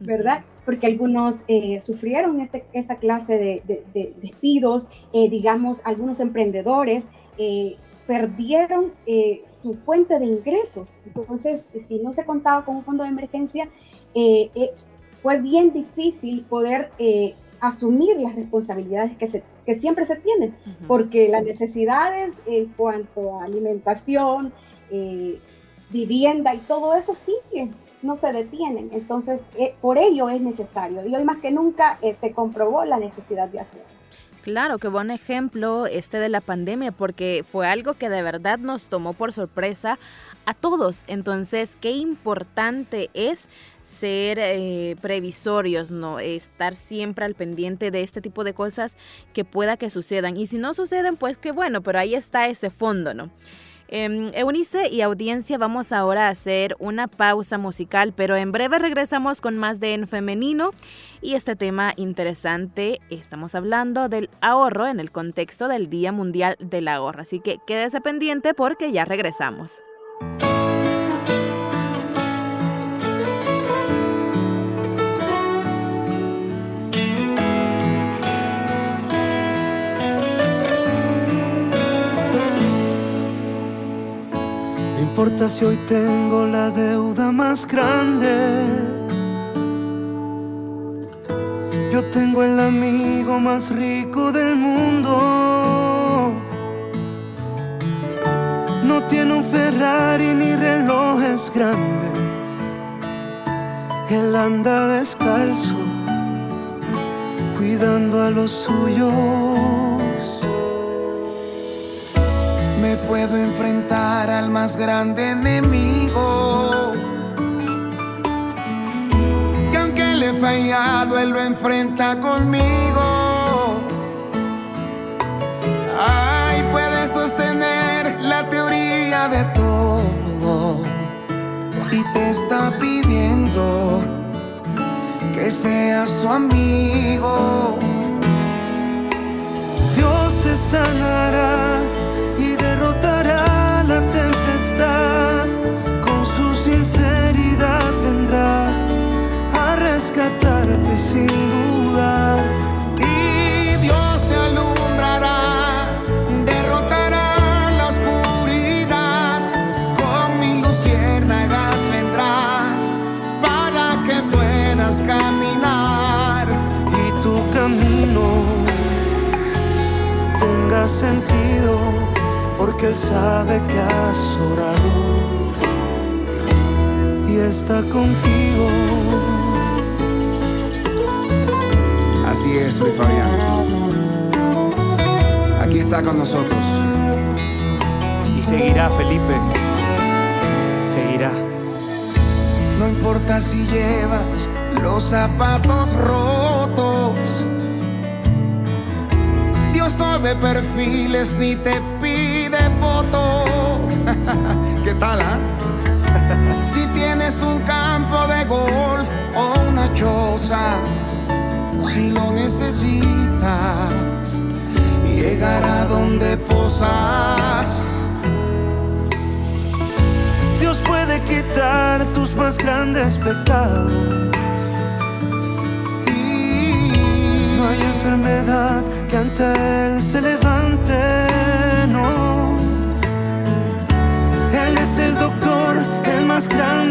¿verdad? 0.00 0.44
Porque 0.64 0.86
algunos 0.86 1.44
eh, 1.48 1.80
sufrieron 1.80 2.40
este, 2.40 2.64
esta 2.72 2.96
clase 2.96 3.38
de, 3.64 4.12
despidos, 4.20 4.88
eh, 5.12 5.28
digamos, 5.30 5.80
algunos 5.84 6.20
emprendedores 6.20 7.04
eh, 7.38 7.76
perdieron 8.06 8.92
eh, 9.06 9.42
su 9.46 9.74
fuente 9.74 10.18
de 10.18 10.26
ingresos. 10.26 10.94
Entonces, 11.04 11.68
si 11.86 11.98
no 11.98 12.12
se 12.12 12.24
contaba 12.24 12.64
con 12.64 12.76
un 12.76 12.84
fondo 12.84 13.02
de 13.02 13.10
emergencia, 13.10 13.68
eh, 14.14 14.50
fue 15.22 15.38
bien 15.40 15.72
difícil 15.72 16.42
poder 16.42 16.90
asumir 17.60 18.16
las 18.20 18.36
responsabilidades 18.36 19.16
que, 19.16 19.26
se, 19.26 19.42
que 19.64 19.74
siempre 19.74 20.06
se 20.06 20.16
tienen, 20.16 20.54
porque 20.86 21.28
las 21.28 21.42
necesidades 21.42 22.32
en 22.46 22.66
cuanto 22.76 23.40
a 23.40 23.44
alimentación, 23.44 24.52
vivienda 25.90 26.54
y 26.54 26.58
todo 26.58 26.94
eso 26.94 27.14
sigue 27.14 27.70
no 28.02 28.14
se 28.16 28.32
detienen. 28.32 28.90
Entonces, 28.92 29.46
por 29.80 29.98
ello 29.98 30.28
es 30.28 30.40
necesario. 30.40 31.06
Y 31.06 31.14
hoy 31.14 31.24
más 31.24 31.38
que 31.38 31.50
nunca 31.50 31.98
se 32.18 32.32
comprobó 32.32 32.84
la 32.84 32.98
necesidad 32.98 33.48
de 33.48 33.60
hacerlo. 33.60 33.96
Claro, 34.46 34.78
qué 34.78 34.86
buen 34.86 35.10
ejemplo 35.10 35.86
este 35.86 36.20
de 36.20 36.28
la 36.28 36.40
pandemia, 36.40 36.92
porque 36.92 37.44
fue 37.50 37.66
algo 37.66 37.94
que 37.94 38.08
de 38.08 38.22
verdad 38.22 38.60
nos 38.60 38.88
tomó 38.88 39.12
por 39.12 39.32
sorpresa 39.32 39.98
a 40.44 40.54
todos. 40.54 41.04
Entonces, 41.08 41.76
qué 41.80 41.90
importante 41.90 43.10
es 43.12 43.48
ser 43.82 44.38
eh, 44.40 44.94
previsorios, 45.00 45.90
¿no? 45.90 46.20
Estar 46.20 46.76
siempre 46.76 47.24
al 47.24 47.34
pendiente 47.34 47.90
de 47.90 48.02
este 48.02 48.20
tipo 48.20 48.44
de 48.44 48.54
cosas 48.54 48.96
que 49.32 49.44
pueda 49.44 49.76
que 49.76 49.90
sucedan. 49.90 50.36
Y 50.36 50.46
si 50.46 50.58
no 50.58 50.74
suceden, 50.74 51.16
pues 51.16 51.36
qué 51.36 51.50
bueno, 51.50 51.80
pero 51.82 51.98
ahí 51.98 52.14
está 52.14 52.46
ese 52.46 52.70
fondo, 52.70 53.14
¿no? 53.14 53.30
Eh, 53.88 54.30
Eunice 54.34 54.88
y 54.88 55.00
audiencia, 55.02 55.58
vamos 55.58 55.92
ahora 55.92 56.26
a 56.26 56.30
hacer 56.30 56.76
una 56.78 57.06
pausa 57.06 57.56
musical, 57.58 58.12
pero 58.14 58.36
en 58.36 58.52
breve 58.52 58.78
regresamos 58.78 59.40
con 59.40 59.58
más 59.58 59.78
de 59.78 59.94
En 59.94 60.08
Femenino 60.08 60.72
y 61.22 61.34
este 61.34 61.56
tema 61.56 61.92
interesante. 61.96 63.00
Estamos 63.10 63.54
hablando 63.54 64.08
del 64.08 64.28
ahorro 64.40 64.86
en 64.86 65.00
el 65.00 65.12
contexto 65.12 65.68
del 65.68 65.88
Día 65.88 66.12
Mundial 66.12 66.56
del 66.58 66.88
Ahorro, 66.88 67.22
así 67.22 67.40
que 67.40 67.58
quédese 67.66 68.00
pendiente 68.00 68.54
porque 68.54 68.92
ya 68.92 69.04
regresamos. 69.04 69.72
Importa 85.16 85.48
si 85.48 85.64
hoy 85.64 85.78
tengo 85.88 86.44
la 86.44 86.70
deuda 86.70 87.32
más 87.32 87.66
grande. 87.66 88.28
Yo 91.90 92.04
tengo 92.10 92.42
el 92.42 92.60
amigo 92.60 93.40
más 93.40 93.74
rico 93.74 94.30
del 94.30 94.54
mundo. 94.56 96.34
No 98.84 99.02
tiene 99.04 99.32
un 99.32 99.42
Ferrari 99.42 100.34
ni 100.34 100.54
relojes 100.54 101.50
grandes. 101.54 102.12
Él 104.10 104.36
anda 104.36 104.86
descalzo, 104.98 105.76
cuidando 107.56 108.22
a 108.22 108.30
los 108.30 108.52
suyos 108.52 109.55
enfrentar 114.36 114.44
al 114.44 114.50
más 114.50 114.76
grande 114.76 115.30
enemigo. 115.30 116.92
Que 119.70 119.76
aunque 119.76 120.04
le 120.14 120.30
he 120.30 120.34
fallado, 120.34 121.18
él 121.18 121.30
lo 121.30 121.40
enfrenta 121.40 122.18
conmigo. 122.20 123.80
Ay, 125.98 126.62
puede 126.70 127.06
sostener 127.06 128.20
la 128.20 128.48
teoría 128.48 129.28
de 129.28 129.44
todo. 129.54 130.82
Y 131.90 132.02
te 132.12 132.30
está 132.30 132.72
pidiendo 132.78 134.00
que 135.32 135.50
seas 135.50 136.10
su 136.10 136.28
amigo. 136.28 137.78
Dios 139.94 140.38
te 140.40 140.54
sanará 140.56 141.85
con 144.74 146.26
su 146.26 146.52
sinceridad 146.54 147.92
vendrá 148.02 148.68
a 149.54 149.76
rescatarte 149.76 150.96
sin 150.96 151.28
dudar. 151.28 152.42
Y 152.98 153.76
Dios 153.76 154.28
te 154.28 154.34
alumbrará, 154.34 155.88
derrotará 156.44 157.70
la 157.76 157.86
oscuridad, 157.88 159.40
con 159.94 160.40
mi 160.40 160.60
luciérnagas 160.60 161.80
vendrá 161.92 162.74
para 163.40 164.02
que 164.04 164.20
puedas 164.34 165.00
caminar. 165.02 166.48
Y 166.90 167.22
tu 167.22 167.48
camino 167.50 168.42
tenga 170.40 170.88
sentido 170.88 171.45
porque 172.66 172.86
Él 172.86 172.96
sabe 172.96 173.62
que 173.68 173.78
has 173.78 174.36
orado 174.50 175.52
y 177.28 177.36
está 177.36 177.76
contigo. 177.82 178.66
Así 182.26 182.58
es, 182.58 182.80
mi 182.80 182.90
Fabián. 182.90 183.30
Aquí 185.60 185.78
está 185.78 186.02
con 186.02 186.18
nosotros. 186.18 186.66
Y 188.36 188.42
seguirá, 188.42 188.90
Felipe. 188.90 189.34
Seguirá. 190.82 191.30
No 192.80 192.88
importa 192.88 193.40
si 193.40 193.64
llevas 193.68 194.48
los 194.82 195.04
zapatos 195.04 195.94
rotos. 195.94 197.44
Dios 199.72 199.96
no 199.98 200.18
ve 200.18 200.34
perfiles 200.34 201.36
ni 201.38 201.54
te 201.54 201.80
fotos. 202.76 203.98
¿Qué 204.84 204.94
tal, 204.94 205.20
ah? 205.20 205.38
si 206.62 206.86
tienes 206.88 207.42
un 207.42 207.58
campo 207.60 208.26
de 208.26 208.44
golf 208.44 209.08
o 209.34 209.70
una 209.70 209.92
choza, 209.94 210.78
si 211.80 212.10
lo 212.10 212.32
necesitas, 212.32 213.46
llegará 215.04 215.84
donde 215.86 216.36
posas. 216.36 217.82
Dios 220.60 220.78
puede 220.86 221.20
quitar 221.22 222.04
tus 222.12 222.34
más 222.34 222.58
grandes 222.58 223.18
pecados. 223.18 223.92
Si 225.80 226.92
no 227.56 227.68
hay 227.68 227.80
enfermedad 227.80 228.82
que 229.08 229.16
ante 229.16 229.44
Él 229.86 230.02
se 230.02 230.20
levante 230.20 231.55
más 236.46 236.56
grande 236.56 236.85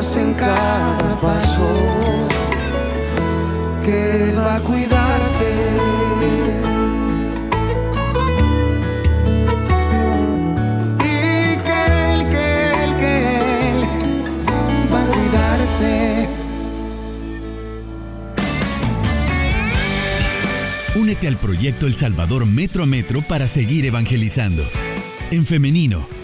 en 0.00 0.32
cada 0.32 1.20
paso 1.20 1.68
que 3.84 4.30
Él 4.30 4.38
va 4.38 4.56
a 4.56 4.60
cuidarte. 4.60 5.50
Y 11.00 11.56
que 11.66 11.84
Él, 12.14 12.28
que 12.30 12.72
Él, 12.82 12.94
que 12.96 13.14
Él 13.68 13.84
va 14.90 15.02
a 15.02 15.06
cuidarte. 15.06 16.28
Únete 20.98 21.28
al 21.28 21.36
proyecto 21.36 21.86
El 21.86 21.92
Salvador 21.92 22.46
Metro 22.46 22.84
a 22.84 22.86
Metro 22.86 23.20
para 23.20 23.46
seguir 23.46 23.84
evangelizando. 23.84 24.66
En 25.30 25.44
femenino 25.44 26.19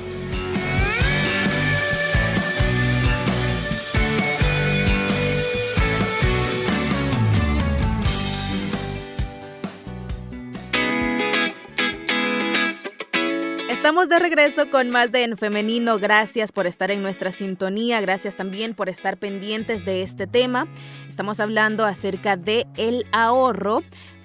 regreso 14.37 14.71
con 14.71 14.91
más 14.91 15.13
de 15.13 15.25
En 15.25 15.39
Femenino. 15.39 15.99
Gracias 15.99 16.53
por 16.53 16.67
estar 16.67 16.91
en 16.91 17.01
nuestra 17.01 17.33
sintonía. 17.33 18.03
Gracias 18.03 18.37
también 18.37 18.75
por 18.75 18.91
estar 18.91 19.17
pendientes 19.17 19.87
de 19.87 20.03
este 20.03 20.27
tema. 20.27 20.69
Estamos 21.09 21.41
hablando 21.41 21.87
acerca 21.87 22.37
de 22.37 22.67
el 22.77 23.07
ahorro 23.13 23.83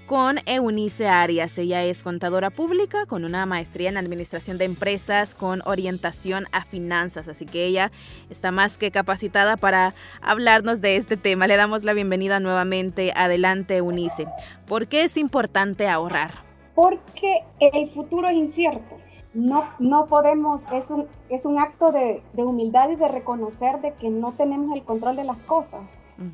con 0.07 0.39
Eunice 0.45 1.07
Arias. 1.07 1.57
Ella 1.57 1.85
es 1.85 2.03
contadora 2.03 2.49
pública 2.49 3.05
con 3.05 3.23
una 3.23 3.45
maestría 3.45 3.87
en 3.87 3.95
administración 3.95 4.57
de 4.57 4.65
empresas 4.65 5.33
con 5.33 5.61
orientación 5.63 6.45
a 6.51 6.65
finanzas. 6.65 7.29
Así 7.29 7.45
que 7.45 7.65
ella 7.65 7.89
está 8.29 8.51
más 8.51 8.77
que 8.77 8.91
capacitada 8.91 9.55
para 9.55 9.93
hablarnos 10.21 10.81
de 10.81 10.97
este 10.97 11.15
tema. 11.15 11.47
Le 11.47 11.55
damos 11.55 11.85
la 11.85 11.93
bienvenida 11.93 12.41
nuevamente. 12.41 13.13
Adelante, 13.15 13.77
Eunice. 13.77 14.25
¿Por 14.67 14.87
qué 14.87 15.05
es 15.05 15.15
importante 15.15 15.87
ahorrar? 15.87 16.43
Porque 16.75 17.43
el 17.61 17.91
futuro 17.91 18.27
es 18.27 18.35
incierto 18.35 18.99
no, 19.33 19.65
no 19.79 20.07
podemos, 20.07 20.61
es 20.73 20.89
un, 20.89 21.07
es 21.29 21.45
un 21.45 21.59
acto 21.59 21.91
de, 21.91 22.21
humildad 22.35 22.89
y 22.89 22.95
de 22.95 23.07
reconocer 23.07 23.79
de 23.81 23.93
que 23.93 24.09
no 24.09 24.33
tenemos 24.33 24.75
el 24.75 24.83
control 24.83 25.15
de 25.15 25.23
las 25.23 25.37
cosas. 25.39 25.81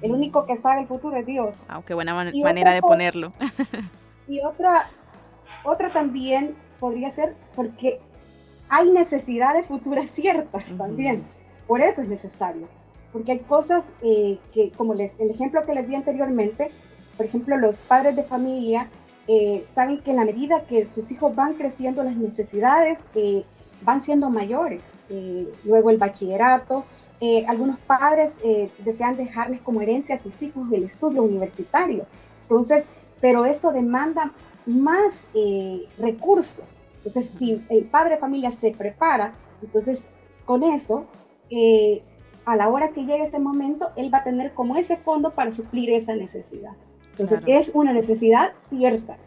El 0.01 0.11
único 0.11 0.45
que 0.45 0.57
sabe 0.57 0.81
el 0.81 0.87
futuro 0.87 1.15
es 1.15 1.25
Dios. 1.25 1.63
Ah, 1.69 1.81
qué 1.85 1.93
buena 1.93 2.13
manera 2.13 2.73
de 2.73 2.81
ponerlo. 2.81 3.31
y 4.27 4.41
otra, 4.41 4.89
otra 5.63 5.93
también 5.93 6.57
podría 6.77 7.09
ser 7.09 7.37
porque 7.55 8.01
hay 8.67 8.91
necesidades 8.91 9.65
futuras 9.65 10.11
ciertas 10.13 10.65
también. 10.77 11.23
Por 11.67 11.79
eso 11.79 12.01
es 12.01 12.09
necesario. 12.09 12.67
Porque 13.13 13.31
hay 13.33 13.39
cosas 13.39 13.85
eh, 14.01 14.39
que, 14.53 14.71
como 14.71 14.93
les, 14.93 15.17
el 15.21 15.29
ejemplo 15.29 15.65
que 15.65 15.73
les 15.73 15.87
di 15.87 15.95
anteriormente, 15.95 16.71
por 17.15 17.25
ejemplo, 17.25 17.55
los 17.55 17.79
padres 17.79 18.15
de 18.17 18.23
familia 18.23 18.89
eh, 19.27 19.65
saben 19.73 19.99
que 19.99 20.11
en 20.11 20.17
la 20.17 20.25
medida 20.25 20.63
que 20.63 20.87
sus 20.87 21.11
hijos 21.11 21.35
van 21.35 21.55
creciendo, 21.55 22.01
las 22.03 22.15
necesidades 22.15 22.99
eh, 23.13 23.43
van 23.81 24.01
siendo 24.01 24.29
mayores. 24.29 24.99
Eh, 25.09 25.51
luego 25.65 25.89
el 25.89 25.97
bachillerato, 25.97 26.85
algunos 27.47 27.79
padres 27.79 28.35
desean 28.85 29.17
dejarles 29.17 29.61
como 29.61 29.81
herencia 29.81 30.13
a 30.13 30.17
sus 30.19 30.39
hijos 30.43 30.71
el 30.71 30.83
estudio 30.83 31.23
universitario. 31.23 32.05
Entonces, 32.43 32.85
pero 33.19 33.45
eso 33.45 33.71
demanda 33.71 34.33
más 34.67 35.25
recursos. 35.97 36.77
Entonces, 36.97 37.25
si 37.25 37.65
el 37.69 37.85
padre 37.85 38.15
de 38.15 38.21
familia 38.21 38.51
se 38.51 38.69
prepara, 38.69 39.33
entonces 39.63 40.05
con 40.45 40.61
eso, 40.61 41.07
a 42.45 42.55
la 42.55 42.69
hora 42.69 42.89
que 42.89 43.03
llegue 43.03 43.23
ese 43.23 43.39
momento, 43.39 43.89
él 43.95 44.13
va 44.13 44.19
a 44.19 44.23
tener 44.23 44.53
como 44.53 44.75
ese 44.75 44.97
fondo 44.97 45.31
para 45.31 45.49
suplir 45.49 45.89
esa 45.89 46.13
necesidad. 46.13 46.73
Entonces, 47.17 47.39
es 47.47 47.71
una 47.73 47.93
necesidad 47.93 48.53
cierta, 48.69 49.17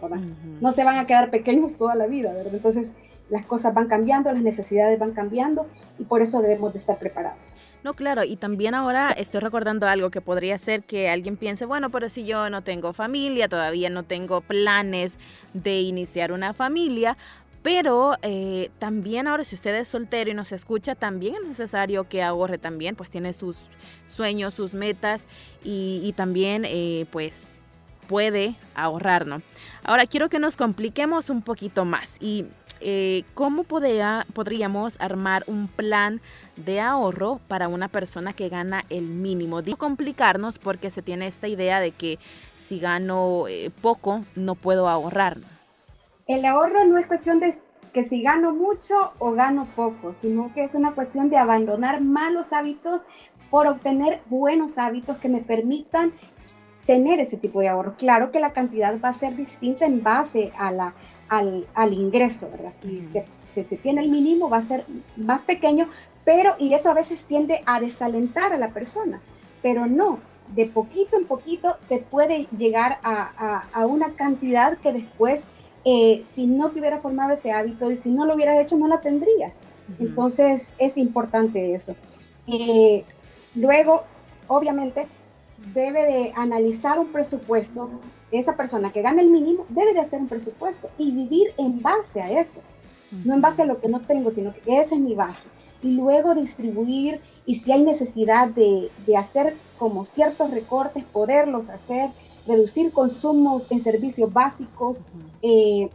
¿verdad? 0.00 0.20
No 0.60 0.72
se 0.72 0.84
van 0.84 0.98
a 0.98 1.06
quedar 1.06 1.30
pequeños 1.30 1.76
toda 1.76 1.94
la 1.94 2.06
vida, 2.06 2.32
¿verdad? 2.32 2.54
Entonces, 2.54 2.94
las 3.30 3.44
cosas 3.46 3.74
van 3.74 3.88
cambiando, 3.88 4.32
las 4.32 4.42
necesidades 4.42 4.98
van 4.98 5.12
cambiando 5.12 5.66
y 5.98 6.04
por 6.04 6.22
eso 6.22 6.40
debemos 6.40 6.72
de 6.72 6.78
estar 6.78 6.98
preparados. 6.98 7.38
No, 7.84 7.94
claro, 7.94 8.24
y 8.24 8.36
también 8.36 8.74
ahora 8.74 9.12
estoy 9.12 9.40
recordando 9.40 9.86
algo 9.86 10.10
que 10.10 10.20
podría 10.20 10.58
ser 10.58 10.82
que 10.82 11.08
alguien 11.08 11.36
piense, 11.36 11.66
bueno, 11.66 11.90
pero 11.90 12.08
si 12.08 12.24
yo 12.24 12.50
no 12.50 12.62
tengo 12.62 12.92
familia, 12.92 13.48
todavía 13.48 13.90
no 13.90 14.02
tengo 14.02 14.40
planes 14.40 15.18
de 15.54 15.82
iniciar 15.82 16.32
una 16.32 16.52
familia, 16.52 17.16
pero 17.62 18.14
eh, 18.22 18.70
también 18.78 19.28
ahora 19.28 19.44
si 19.44 19.54
usted 19.54 19.74
es 19.74 19.88
soltero 19.88 20.30
y 20.30 20.34
nos 20.34 20.52
escucha, 20.52 20.94
también 20.96 21.34
es 21.34 21.48
necesario 21.48 22.08
que 22.08 22.22
ahorre 22.22 22.58
también, 22.58 22.96
pues 22.96 23.10
tiene 23.10 23.32
sus 23.32 23.56
sueños, 24.06 24.54
sus 24.54 24.74
metas 24.74 25.26
y, 25.62 26.12
también 26.16 26.64
eh, 26.64 27.06
pues 27.10 27.48
puede 28.08 28.56
ahorrar, 28.74 29.26
¿no? 29.26 29.42
Ahora 29.84 30.06
quiero 30.06 30.28
que 30.28 30.38
nos 30.38 30.56
compliquemos 30.56 31.30
un 31.30 31.42
poquito 31.42 31.84
más 31.84 32.16
y 32.20 32.46
eh, 32.80 33.24
cómo 33.34 33.64
podría, 33.64 34.26
podríamos 34.34 35.00
armar 35.00 35.44
un 35.46 35.68
plan 35.68 36.20
de 36.56 36.80
ahorro 36.80 37.40
para 37.48 37.68
una 37.68 37.88
persona 37.88 38.32
que 38.32 38.48
gana 38.48 38.84
el 38.90 39.04
mínimo. 39.04 39.62
Digo 39.62 39.78
complicarnos 39.78 40.58
porque 40.58 40.90
se 40.90 41.02
tiene 41.02 41.26
esta 41.26 41.48
idea 41.48 41.80
de 41.80 41.92
que 41.92 42.18
si 42.56 42.78
gano 42.78 43.44
poco 43.80 44.24
no 44.34 44.54
puedo 44.54 44.88
ahorrar. 44.88 45.38
El 46.26 46.44
ahorro 46.44 46.84
no 46.84 46.98
es 46.98 47.06
cuestión 47.06 47.38
de 47.38 47.58
que 47.96 48.04
si 48.04 48.20
gano 48.20 48.52
mucho 48.52 49.12
o 49.18 49.32
gano 49.32 49.66
poco, 49.74 50.14
sino 50.20 50.52
que 50.52 50.64
es 50.64 50.74
una 50.74 50.92
cuestión 50.92 51.30
de 51.30 51.38
abandonar 51.38 52.02
malos 52.02 52.52
hábitos 52.52 53.06
por 53.48 53.66
obtener 53.66 54.20
buenos 54.26 54.76
hábitos 54.76 55.16
que 55.16 55.30
me 55.30 55.40
permitan 55.40 56.12
tener 56.86 57.20
ese 57.20 57.36
tipo 57.36 57.60
de 57.60 57.68
ahorro. 57.68 57.94
Claro 57.96 58.30
que 58.30 58.40
la 58.40 58.52
cantidad 58.52 58.98
va 59.00 59.10
a 59.10 59.14
ser 59.14 59.36
distinta 59.36 59.86
en 59.86 60.02
base 60.02 60.52
a 60.56 60.70
la, 60.72 60.94
al, 61.28 61.66
al 61.74 61.92
ingreso, 61.92 62.48
¿verdad? 62.50 62.72
Si 62.80 63.00
se, 63.00 63.24
se, 63.64 63.76
tiene 63.76 64.02
el 64.02 64.10
mínimo 64.10 64.48
va 64.48 64.58
a 64.58 64.62
ser 64.62 64.84
más 65.16 65.40
pequeño, 65.40 65.88
pero, 66.24 66.54
y 66.58 66.74
eso 66.74 66.90
a 66.90 66.94
veces 66.94 67.24
tiende 67.24 67.62
a 67.66 67.80
desalentar 67.80 68.52
a 68.52 68.58
la 68.58 68.70
persona, 68.70 69.20
pero 69.62 69.86
no, 69.86 70.18
de 70.54 70.66
poquito 70.66 71.16
en 71.16 71.26
poquito 71.26 71.76
se 71.80 71.98
puede 71.98 72.46
llegar 72.56 72.98
a, 73.02 73.30
a, 73.36 73.68
a 73.72 73.86
una 73.86 74.14
cantidad 74.14 74.78
que 74.78 74.92
después 74.92 75.44
eh, 75.88 76.22
si 76.24 76.48
no 76.48 76.70
te 76.70 76.80
hubiera 76.80 76.98
formado 76.98 77.32
ese 77.32 77.52
hábito 77.52 77.92
y 77.92 77.96
si 77.96 78.10
no 78.10 78.26
lo 78.26 78.34
hubieras 78.34 78.58
hecho, 78.58 78.76
no 78.76 78.88
la 78.88 79.00
tendrías. 79.00 79.52
Entonces, 80.00 80.68
es 80.78 80.96
importante 80.96 81.74
eso. 81.74 81.94
Eh, 82.48 83.04
luego, 83.54 84.02
obviamente, 84.48 85.06
debe 85.74 86.04
de 86.04 86.32
analizar 86.36 86.98
un 86.98 87.08
presupuesto. 87.08 87.90
Esa 88.30 88.56
persona 88.56 88.92
que 88.92 89.02
gana 89.02 89.22
el 89.22 89.30
mínimo 89.30 89.66
debe 89.68 89.94
de 89.94 90.00
hacer 90.00 90.20
un 90.20 90.28
presupuesto 90.28 90.90
y 90.98 91.12
vivir 91.12 91.54
en 91.58 91.80
base 91.80 92.20
a 92.20 92.40
eso. 92.40 92.60
No 93.24 93.34
en 93.34 93.40
base 93.40 93.62
a 93.62 93.66
lo 93.66 93.80
que 93.80 93.88
no 93.88 94.00
tengo, 94.00 94.30
sino 94.30 94.52
que 94.52 94.80
esa 94.80 94.96
es 94.96 95.00
mi 95.00 95.14
base. 95.14 95.48
Y 95.82 95.92
luego 95.92 96.34
distribuir 96.34 97.20
y 97.44 97.54
si 97.56 97.70
hay 97.70 97.82
necesidad 97.82 98.48
de, 98.48 98.90
de 99.06 99.16
hacer 99.16 99.56
como 99.78 100.04
ciertos 100.04 100.50
recortes, 100.50 101.04
poderlos 101.04 101.70
hacer 101.70 102.10
reducir 102.46 102.92
consumos 102.92 103.70
en 103.70 103.80
servicios 103.80 104.32
básicos, 104.32 105.02
eh, 105.42 105.90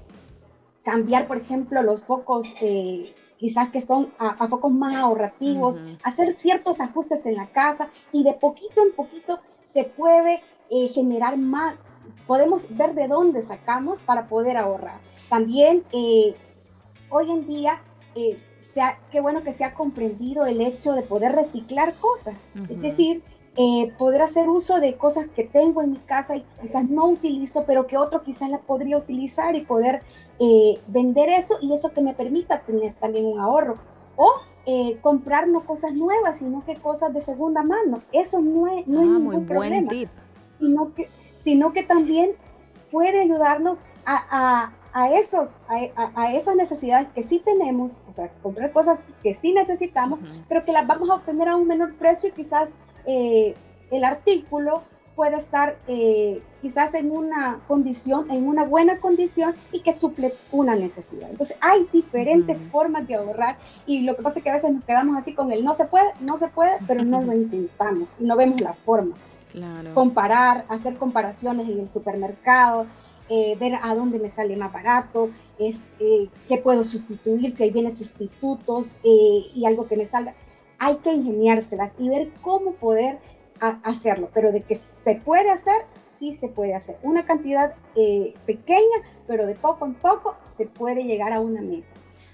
cambiar, 0.84 1.28
por 1.28 1.38
ejemplo, 1.38 1.82
los 1.82 2.04
focos 2.04 2.54
eh, 2.62 3.13
quizás 3.38 3.69
que 3.69 3.82
son 3.82 4.13
a, 4.19 4.47
focos 4.47 4.71
más 4.71 4.95
ahorrativos, 4.95 5.82
hacer 6.04 6.34
ciertos 6.34 6.80
ajustes 6.80 7.26
en 7.26 7.36
la 7.36 7.47
casa 7.47 7.89
y 8.12 8.24
de 8.24 8.34
poquito 8.34 8.84
en 8.84 8.93
poquito 8.93 9.39
se 9.72 9.84
puede 9.84 10.42
eh, 10.70 10.88
generar 10.90 11.38
más, 11.38 11.76
podemos 12.28 12.68
ver 12.76 12.94
de 12.94 13.08
dónde 13.08 13.42
sacamos 13.42 14.02
para 14.02 14.28
poder 14.28 14.58
ahorrar. 14.58 15.00
También 15.30 15.84
hoy 17.10 17.32
en 17.32 17.48
día, 17.48 17.82
qué 18.14 19.22
bueno 19.22 19.44
que 19.44 19.54
se 19.54 19.64
ha 19.64 19.74
comprendido 19.74 20.46
el 20.46 20.62
hecho 20.62 20.94
de 20.94 21.04
poder 21.04 21.34
reciclar 21.34 21.94
cosas, 21.96 22.48
es 22.70 22.82
decir, 22.82 23.24
eh, 23.58 23.92
poder 23.98 24.22
hacer 24.22 24.48
uso 24.48 24.80
de 24.80 24.96
cosas 24.96 25.28
que 25.28 25.44
tengo 25.44 25.82
en 25.82 25.92
mi 25.92 25.98
casa 25.98 26.38
y 26.38 26.46
quizás 26.62 26.90
no 26.90 27.06
utilizo, 27.08 27.66
pero 27.66 27.86
que 27.86 27.98
otro 27.98 28.24
quizás 28.24 28.50
la 28.50 28.60
podría 28.60 28.98
utilizar 28.98 29.58
y 29.58 29.66
poder 29.66 30.04
eh, 30.40 30.80
vender 30.88 31.28
eso 31.28 31.58
y 31.62 31.74
eso 31.74 31.92
que 31.92 32.02
me 32.02 32.14
permita 32.14 32.62
tener 32.62 32.94
también 32.94 33.26
un 33.26 33.40
ahorro. 33.42 33.78
O 34.16 34.32
eh, 34.65 34.97
comprar 35.02 35.47
no 35.47 35.62
cosas 35.62 35.93
nuevas, 35.93 36.38
sino 36.38 36.63
que 36.65 36.76
cosas 36.76 37.13
de 37.13 37.21
segunda 37.21 37.63
mano. 37.63 38.02
Eso 38.12 38.41
no 38.41 38.67
es, 38.67 38.88
no 38.88 39.02
ah, 39.02 39.06
ningún 39.06 39.45
problema. 39.45 39.89
Sino 40.60 40.93
que, 40.93 41.10
sino 41.39 41.74
que 41.74 41.84
también 41.84 42.32
puede 42.91 43.21
ayudarnos 43.21 43.80
a, 44.06 44.71
a, 44.93 45.12
esos, 45.13 45.50
a, 45.67 46.34
esas 46.34 46.56
necesidades 46.56 47.08
que 47.13 47.24
sí 47.24 47.39
tenemos, 47.39 47.97
o 48.10 48.13
sea, 48.13 48.30
comprar 48.43 48.71
cosas 48.71 49.12
que 49.24 49.34
sí 49.36 49.54
necesitamos, 49.54 50.19
pero 50.47 50.65
que 50.65 50.71
las 50.71 50.86
vamos 50.86 51.10
a 51.10 51.15
obtener 51.15 51.47
a 51.47 51.56
un 51.56 51.67
menor 51.67 51.95
precio 51.95 52.30
y 52.30 52.34
quizás 52.34 52.69
eh, 53.06 53.56
el 53.89 54.04
artículo 54.04 54.84
puede 55.15 55.38
estar 55.38 55.78
eh, 55.88 56.41
quizás 56.62 56.93
en 56.93 57.12
una 57.12 57.60
condición, 57.67 58.30
en 58.32 58.47
una 58.47 58.63
buena 58.63 59.00
condición 59.00 59.56
y 59.71 59.82
que 59.82 59.93
suple 59.93 60.34
una 60.52 60.76
necesidad. 60.76 61.30
Entonces 61.30 61.58
hay 61.62 61.88
diferentes 61.91 62.58
formas 62.71 63.08
de 63.08 63.15
ahorrar 63.15 63.58
y 63.86 64.02
lo 64.02 64.15
que 64.15 64.24
pasa 64.24 64.39
es 64.39 64.43
que 64.43 64.50
a 64.50 64.54
veces 64.54 64.71
nos 64.71 64.84
quedamos 64.84 65.17
así 65.17 65.34
con 65.34 65.52
el 65.52 65.63
no 65.63 65.74
se 65.74 65.86
puede, 65.86 66.12
no 66.19 66.38
se 66.38 66.47
puede, 66.47 66.78
pero 66.88 67.04
no 67.04 67.21
lo 67.21 67.34
intentamos 67.36 68.15
y 68.19 68.24
no 68.24 68.36
vemos 68.36 68.62
la 68.62 68.74
forma. 68.74 69.15
Comparar, 69.93 70.65
hacer 70.69 70.95
comparaciones 70.95 71.67
en 71.67 71.82
el 71.82 71.89
supermercado, 71.89 72.86
eh, 73.28 73.58
ver 73.60 73.76
a 73.82 73.93
dónde 73.95 74.17
me 74.17 74.30
sale 74.30 74.56
más 74.56 74.71
barato, 74.71 75.30
este, 75.60 76.30
qué 76.47 76.58
puedo 76.58 76.84
sustituir, 76.84 77.52
si 77.52 77.63
hay 77.63 77.71
bienes 77.71 77.97
sustitutos 77.97 78.93
eh, 79.04 79.45
y 79.54 79.65
algo 79.65 79.88
que 79.88 79.97
me 79.97 80.06
salga. 80.06 80.34
Hay 80.80 80.95
que 80.97 81.13
ingeniárselas 81.13 81.91
y 82.00 82.10
ver 82.10 82.30
cómo 82.41 82.74
poder 82.74 83.19
hacerlo, 83.62 84.30
pero 84.34 84.52
de 84.52 84.62
que 84.62 84.76
se 84.76 85.15
puede 85.15 85.52
hacer, 85.52 85.86
sí 86.17 86.34
se 86.34 86.47
puede 86.50 86.76
hacer. 86.76 86.97
Una 87.04 87.26
cantidad 87.26 87.74
eh, 87.95 88.34
pequeña, 88.45 88.97
pero 89.28 89.45
de 89.45 89.56
poco 89.56 89.86
en 89.86 89.93
poco 89.93 90.36
se 90.58 90.65
puede 90.65 91.04
llegar 91.04 91.34
a 91.34 91.39
una 91.39 91.62
meta. 91.62 91.88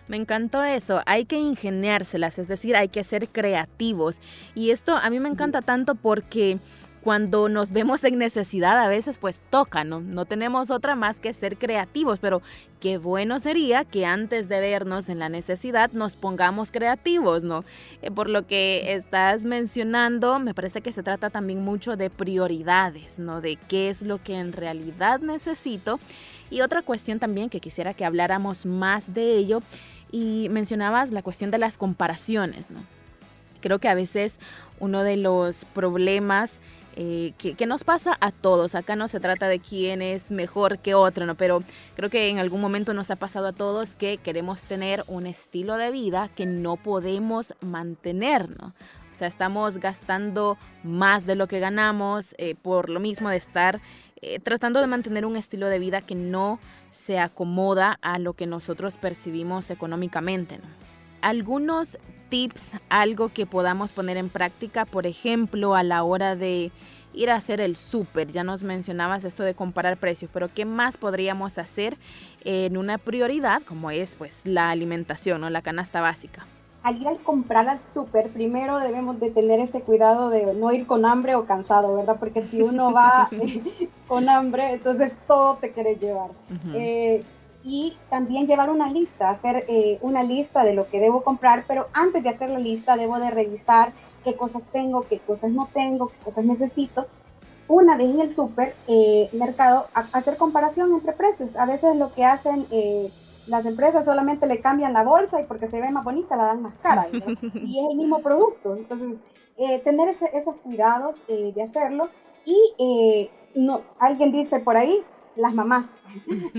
Me 0.08 0.16
encantó 0.16 0.64
eso, 0.64 1.02
hay 1.06 1.26
que 1.26 1.38
ingeniárselas, 1.38 2.40
es 2.40 2.48
decir, 2.48 2.78
hay 2.78 2.88
que 2.88 3.04
ser 3.04 3.28
creativos. 3.28 4.22
Y 4.56 4.72
esto 4.72 4.96
a 4.96 5.10
mí 5.10 5.20
me 5.20 5.28
encanta 5.28 5.62
tanto 5.62 5.96
porque 5.96 6.60
cuando 7.08 7.48
nos 7.48 7.72
vemos 7.72 8.04
en 8.04 8.18
necesidad 8.18 8.78
a 8.78 8.90
veces 8.90 9.18
pues 9.18 9.42
toca, 9.50 9.86
¿no? 9.86 10.02
No 10.02 10.26
tenemos 10.26 10.70
otra 10.70 10.94
más 10.98 11.22
que 11.22 11.32
ser 11.32 11.58
creativos, 11.58 12.20
pero 12.20 12.42
qué 12.82 12.98
bueno 12.98 13.40
sería 13.40 13.86
que 13.86 14.06
antes 14.06 14.50
de 14.50 14.60
vernos 14.60 15.08
en 15.08 15.20
la 15.20 15.30
necesidad 15.30 15.90
nos 15.94 16.18
pongamos 16.18 16.70
creativos, 16.70 17.46
¿no? 17.46 17.64
Eh, 18.02 18.12
por 18.12 18.28
lo 18.28 18.46
que 18.46 18.94
estás 18.94 19.44
mencionando, 19.44 20.38
me 20.40 20.54
parece 20.54 20.82
que 20.82 20.92
se 20.92 21.02
trata 21.02 21.30
también 21.30 21.64
mucho 21.64 21.96
de 21.96 22.10
prioridades, 22.10 23.20
¿no? 23.20 23.40
De 23.40 23.56
qué 23.56 23.90
es 23.90 24.02
lo 24.02 24.22
que 24.22 24.38
en 24.38 24.52
realidad 24.52 25.22
necesito. 25.22 26.02
Y 26.50 26.60
otra 26.60 26.82
cuestión 26.82 27.20
también 27.20 27.50
que 27.50 27.62
quisiera 27.62 27.94
que 27.94 28.04
habláramos 28.04 28.66
más 28.66 29.14
de 29.14 29.38
ello, 29.38 29.62
y 30.12 30.50
mencionabas 30.50 31.12
la 31.12 31.24
cuestión 31.24 31.52
de 31.52 31.58
las 31.58 31.78
comparaciones, 31.78 32.70
¿no? 32.70 32.82
Creo 33.62 33.80
que 33.80 33.88
a 33.88 33.96
veces 33.96 34.40
uno 34.80 35.04
de 35.04 35.18
los 35.18 35.66
problemas 35.66 36.60
eh, 37.00 37.34
que, 37.38 37.68
nos 37.68 37.84
pasa 37.84 38.18
a 38.22 38.32
todos. 38.32 38.74
Acá 38.74 38.96
no 38.96 39.08
se 39.08 39.20
trata 39.20 39.48
de 39.48 39.60
quién 39.60 40.02
es 40.02 40.32
mejor 40.32 40.80
que 40.80 40.96
otro, 40.96 41.28
¿no? 41.28 41.36
Pero 41.36 41.64
creo 41.96 42.10
que 42.10 42.30
en 42.30 42.40
algún 42.40 42.60
momento 42.60 42.96
nos 42.96 43.12
ha 43.12 43.16
pasado 43.18 43.46
a 43.46 43.54
todos 43.54 43.94
que 43.94 44.18
queremos 44.18 44.64
tener 44.64 45.04
un 45.08 45.28
estilo 45.28 45.78
de 45.78 45.92
vida 45.92 46.28
que 46.28 46.48
no 46.48 46.76
podemos 46.76 47.54
mantener, 47.62 48.50
¿no? 48.50 48.74
O 49.12 49.16
sea, 49.16 49.28
estamos 49.28 49.78
gastando 49.78 50.58
más 50.84 51.28
de 51.28 51.36
lo 51.36 51.48
que 51.48 51.60
ganamos 51.60 52.34
eh, 52.40 52.56
por 52.56 52.90
lo 52.90 53.00
mismo 53.00 53.30
de 53.30 53.38
estar 53.38 53.80
eh, 54.24 54.40
tratando 54.40 54.82
de 54.82 54.88
mantener 54.88 55.28
un 55.28 55.38
estilo 55.38 55.70
de 55.70 55.78
vida 55.78 56.02
que 56.02 56.16
no 56.16 56.60
se 56.90 57.20
acomoda 57.20 58.00
a 58.02 58.18
lo 58.18 58.34
que 58.34 58.48
nosotros 58.48 58.98
percibimos 58.98 59.70
económicamente, 59.70 60.58
¿no? 60.58 60.66
Algunos 61.22 62.00
tips, 62.30 62.72
algo 62.90 63.30
que 63.30 63.46
podamos 63.46 63.92
poner 63.92 64.18
en 64.18 64.30
práctica, 64.30 64.86
por 64.86 65.06
ejemplo, 65.06 65.76
a 65.76 65.84
la 65.84 66.04
hora 66.04 66.36
de 66.36 66.72
ir 67.14 67.30
a 67.30 67.36
hacer 67.36 67.60
el 67.60 67.76
súper. 67.76 68.32
Ya 68.32 68.44
nos 68.44 68.64
mencionabas 68.64 69.24
esto 69.24 69.44
de 69.44 69.54
comparar 69.54 69.98
precios, 69.98 70.30
pero 70.34 70.50
¿qué 70.54 70.66
más 70.66 70.98
podríamos 70.98 71.58
hacer 71.58 71.98
en 72.44 72.78
una 72.78 72.98
prioridad 72.98 73.62
como 73.64 73.92
es 73.92 74.16
pues 74.16 74.46
la 74.46 74.70
alimentación 74.70 75.44
o 75.44 75.50
la 75.50 75.62
canasta 75.62 76.02
básica? 76.02 76.46
Al 76.84 77.02
ir 77.02 77.08
a 77.08 77.16
comprar 77.16 77.68
al 77.68 77.80
súper, 77.94 78.30
primero 78.30 78.80
debemos 78.80 79.20
de 79.20 79.32
tener 79.32 79.60
ese 79.60 79.82
cuidado 79.82 80.30
de 80.30 80.54
no 80.54 80.72
ir 80.72 80.86
con 80.86 81.06
hambre 81.06 81.36
o 81.36 81.46
cansado, 81.46 81.96
¿verdad? 81.96 82.18
Porque 82.20 82.44
si 82.44 82.62
uno 82.62 82.94
va 82.94 83.30
con 84.08 84.30
hambre, 84.30 84.74
entonces 84.74 85.18
todo 85.28 85.58
te 85.58 85.72
quiere 85.72 85.96
llevar 85.96 86.30
y 87.68 87.98
también 88.10 88.48
llevar 88.48 88.70
una 88.70 88.90
lista, 88.90 89.30
hacer 89.30 89.66
eh, 89.68 90.00
una 90.02 90.24
lista 90.24 90.64
de 90.64 90.74
lo 90.74 90.88
que 90.88 91.02
debo 91.02 91.22
comprar, 91.22 91.66
pero 91.68 91.88
antes 91.92 92.24
de 92.24 92.30
hacer 92.30 92.50
la 92.50 92.60
lista 92.60 92.96
debo 92.96 93.20
de 93.20 93.30
revisar 93.30 93.92
qué 94.24 94.36
cosas 94.36 94.70
tengo, 94.72 95.02
qué 95.02 95.20
cosas 95.20 95.52
no 95.52 95.68
tengo, 95.74 96.08
qué 96.08 96.18
cosas 96.24 96.46
necesito. 96.46 97.08
Una 97.68 97.98
vez 97.98 98.10
en 98.10 98.22
el 98.22 98.30
super 98.30 98.74
eh, 98.88 99.30
mercado, 99.34 99.88
hacer 99.94 100.38
comparación 100.38 100.94
entre 100.94 101.12
precios. 101.12 101.58
A 101.58 101.66
veces 101.66 101.98
lo 101.98 102.14
que 102.14 102.24
hacen 102.24 102.66
eh, 102.72 103.12
las 103.48 103.66
empresas 103.66 104.06
solamente 104.06 104.48
le 104.48 104.62
cambian 104.62 104.94
la 104.94 105.04
bolsa 105.04 105.42
y 105.42 105.44
porque 105.44 105.68
se 105.68 105.82
ve 105.82 105.92
más 105.92 106.06
bonita 106.06 106.38
la 106.38 106.46
dan 106.46 106.62
más 106.62 106.74
cara. 106.82 107.08
y 107.12 107.80
es 107.80 107.90
el 107.90 107.98
mismo 107.98 108.20
producto. 108.20 108.78
Entonces, 108.78 109.18
tener 109.84 110.08
esos 110.08 110.56
cuidados 110.64 111.24
de 111.28 111.62
hacerlo. 111.62 112.08
Y 112.46 113.30
no, 113.56 113.82
alguien 114.00 114.32
dice 114.32 114.60
por 114.60 114.78
ahí, 114.78 115.04
las 115.38 115.54
mamás 115.54 115.86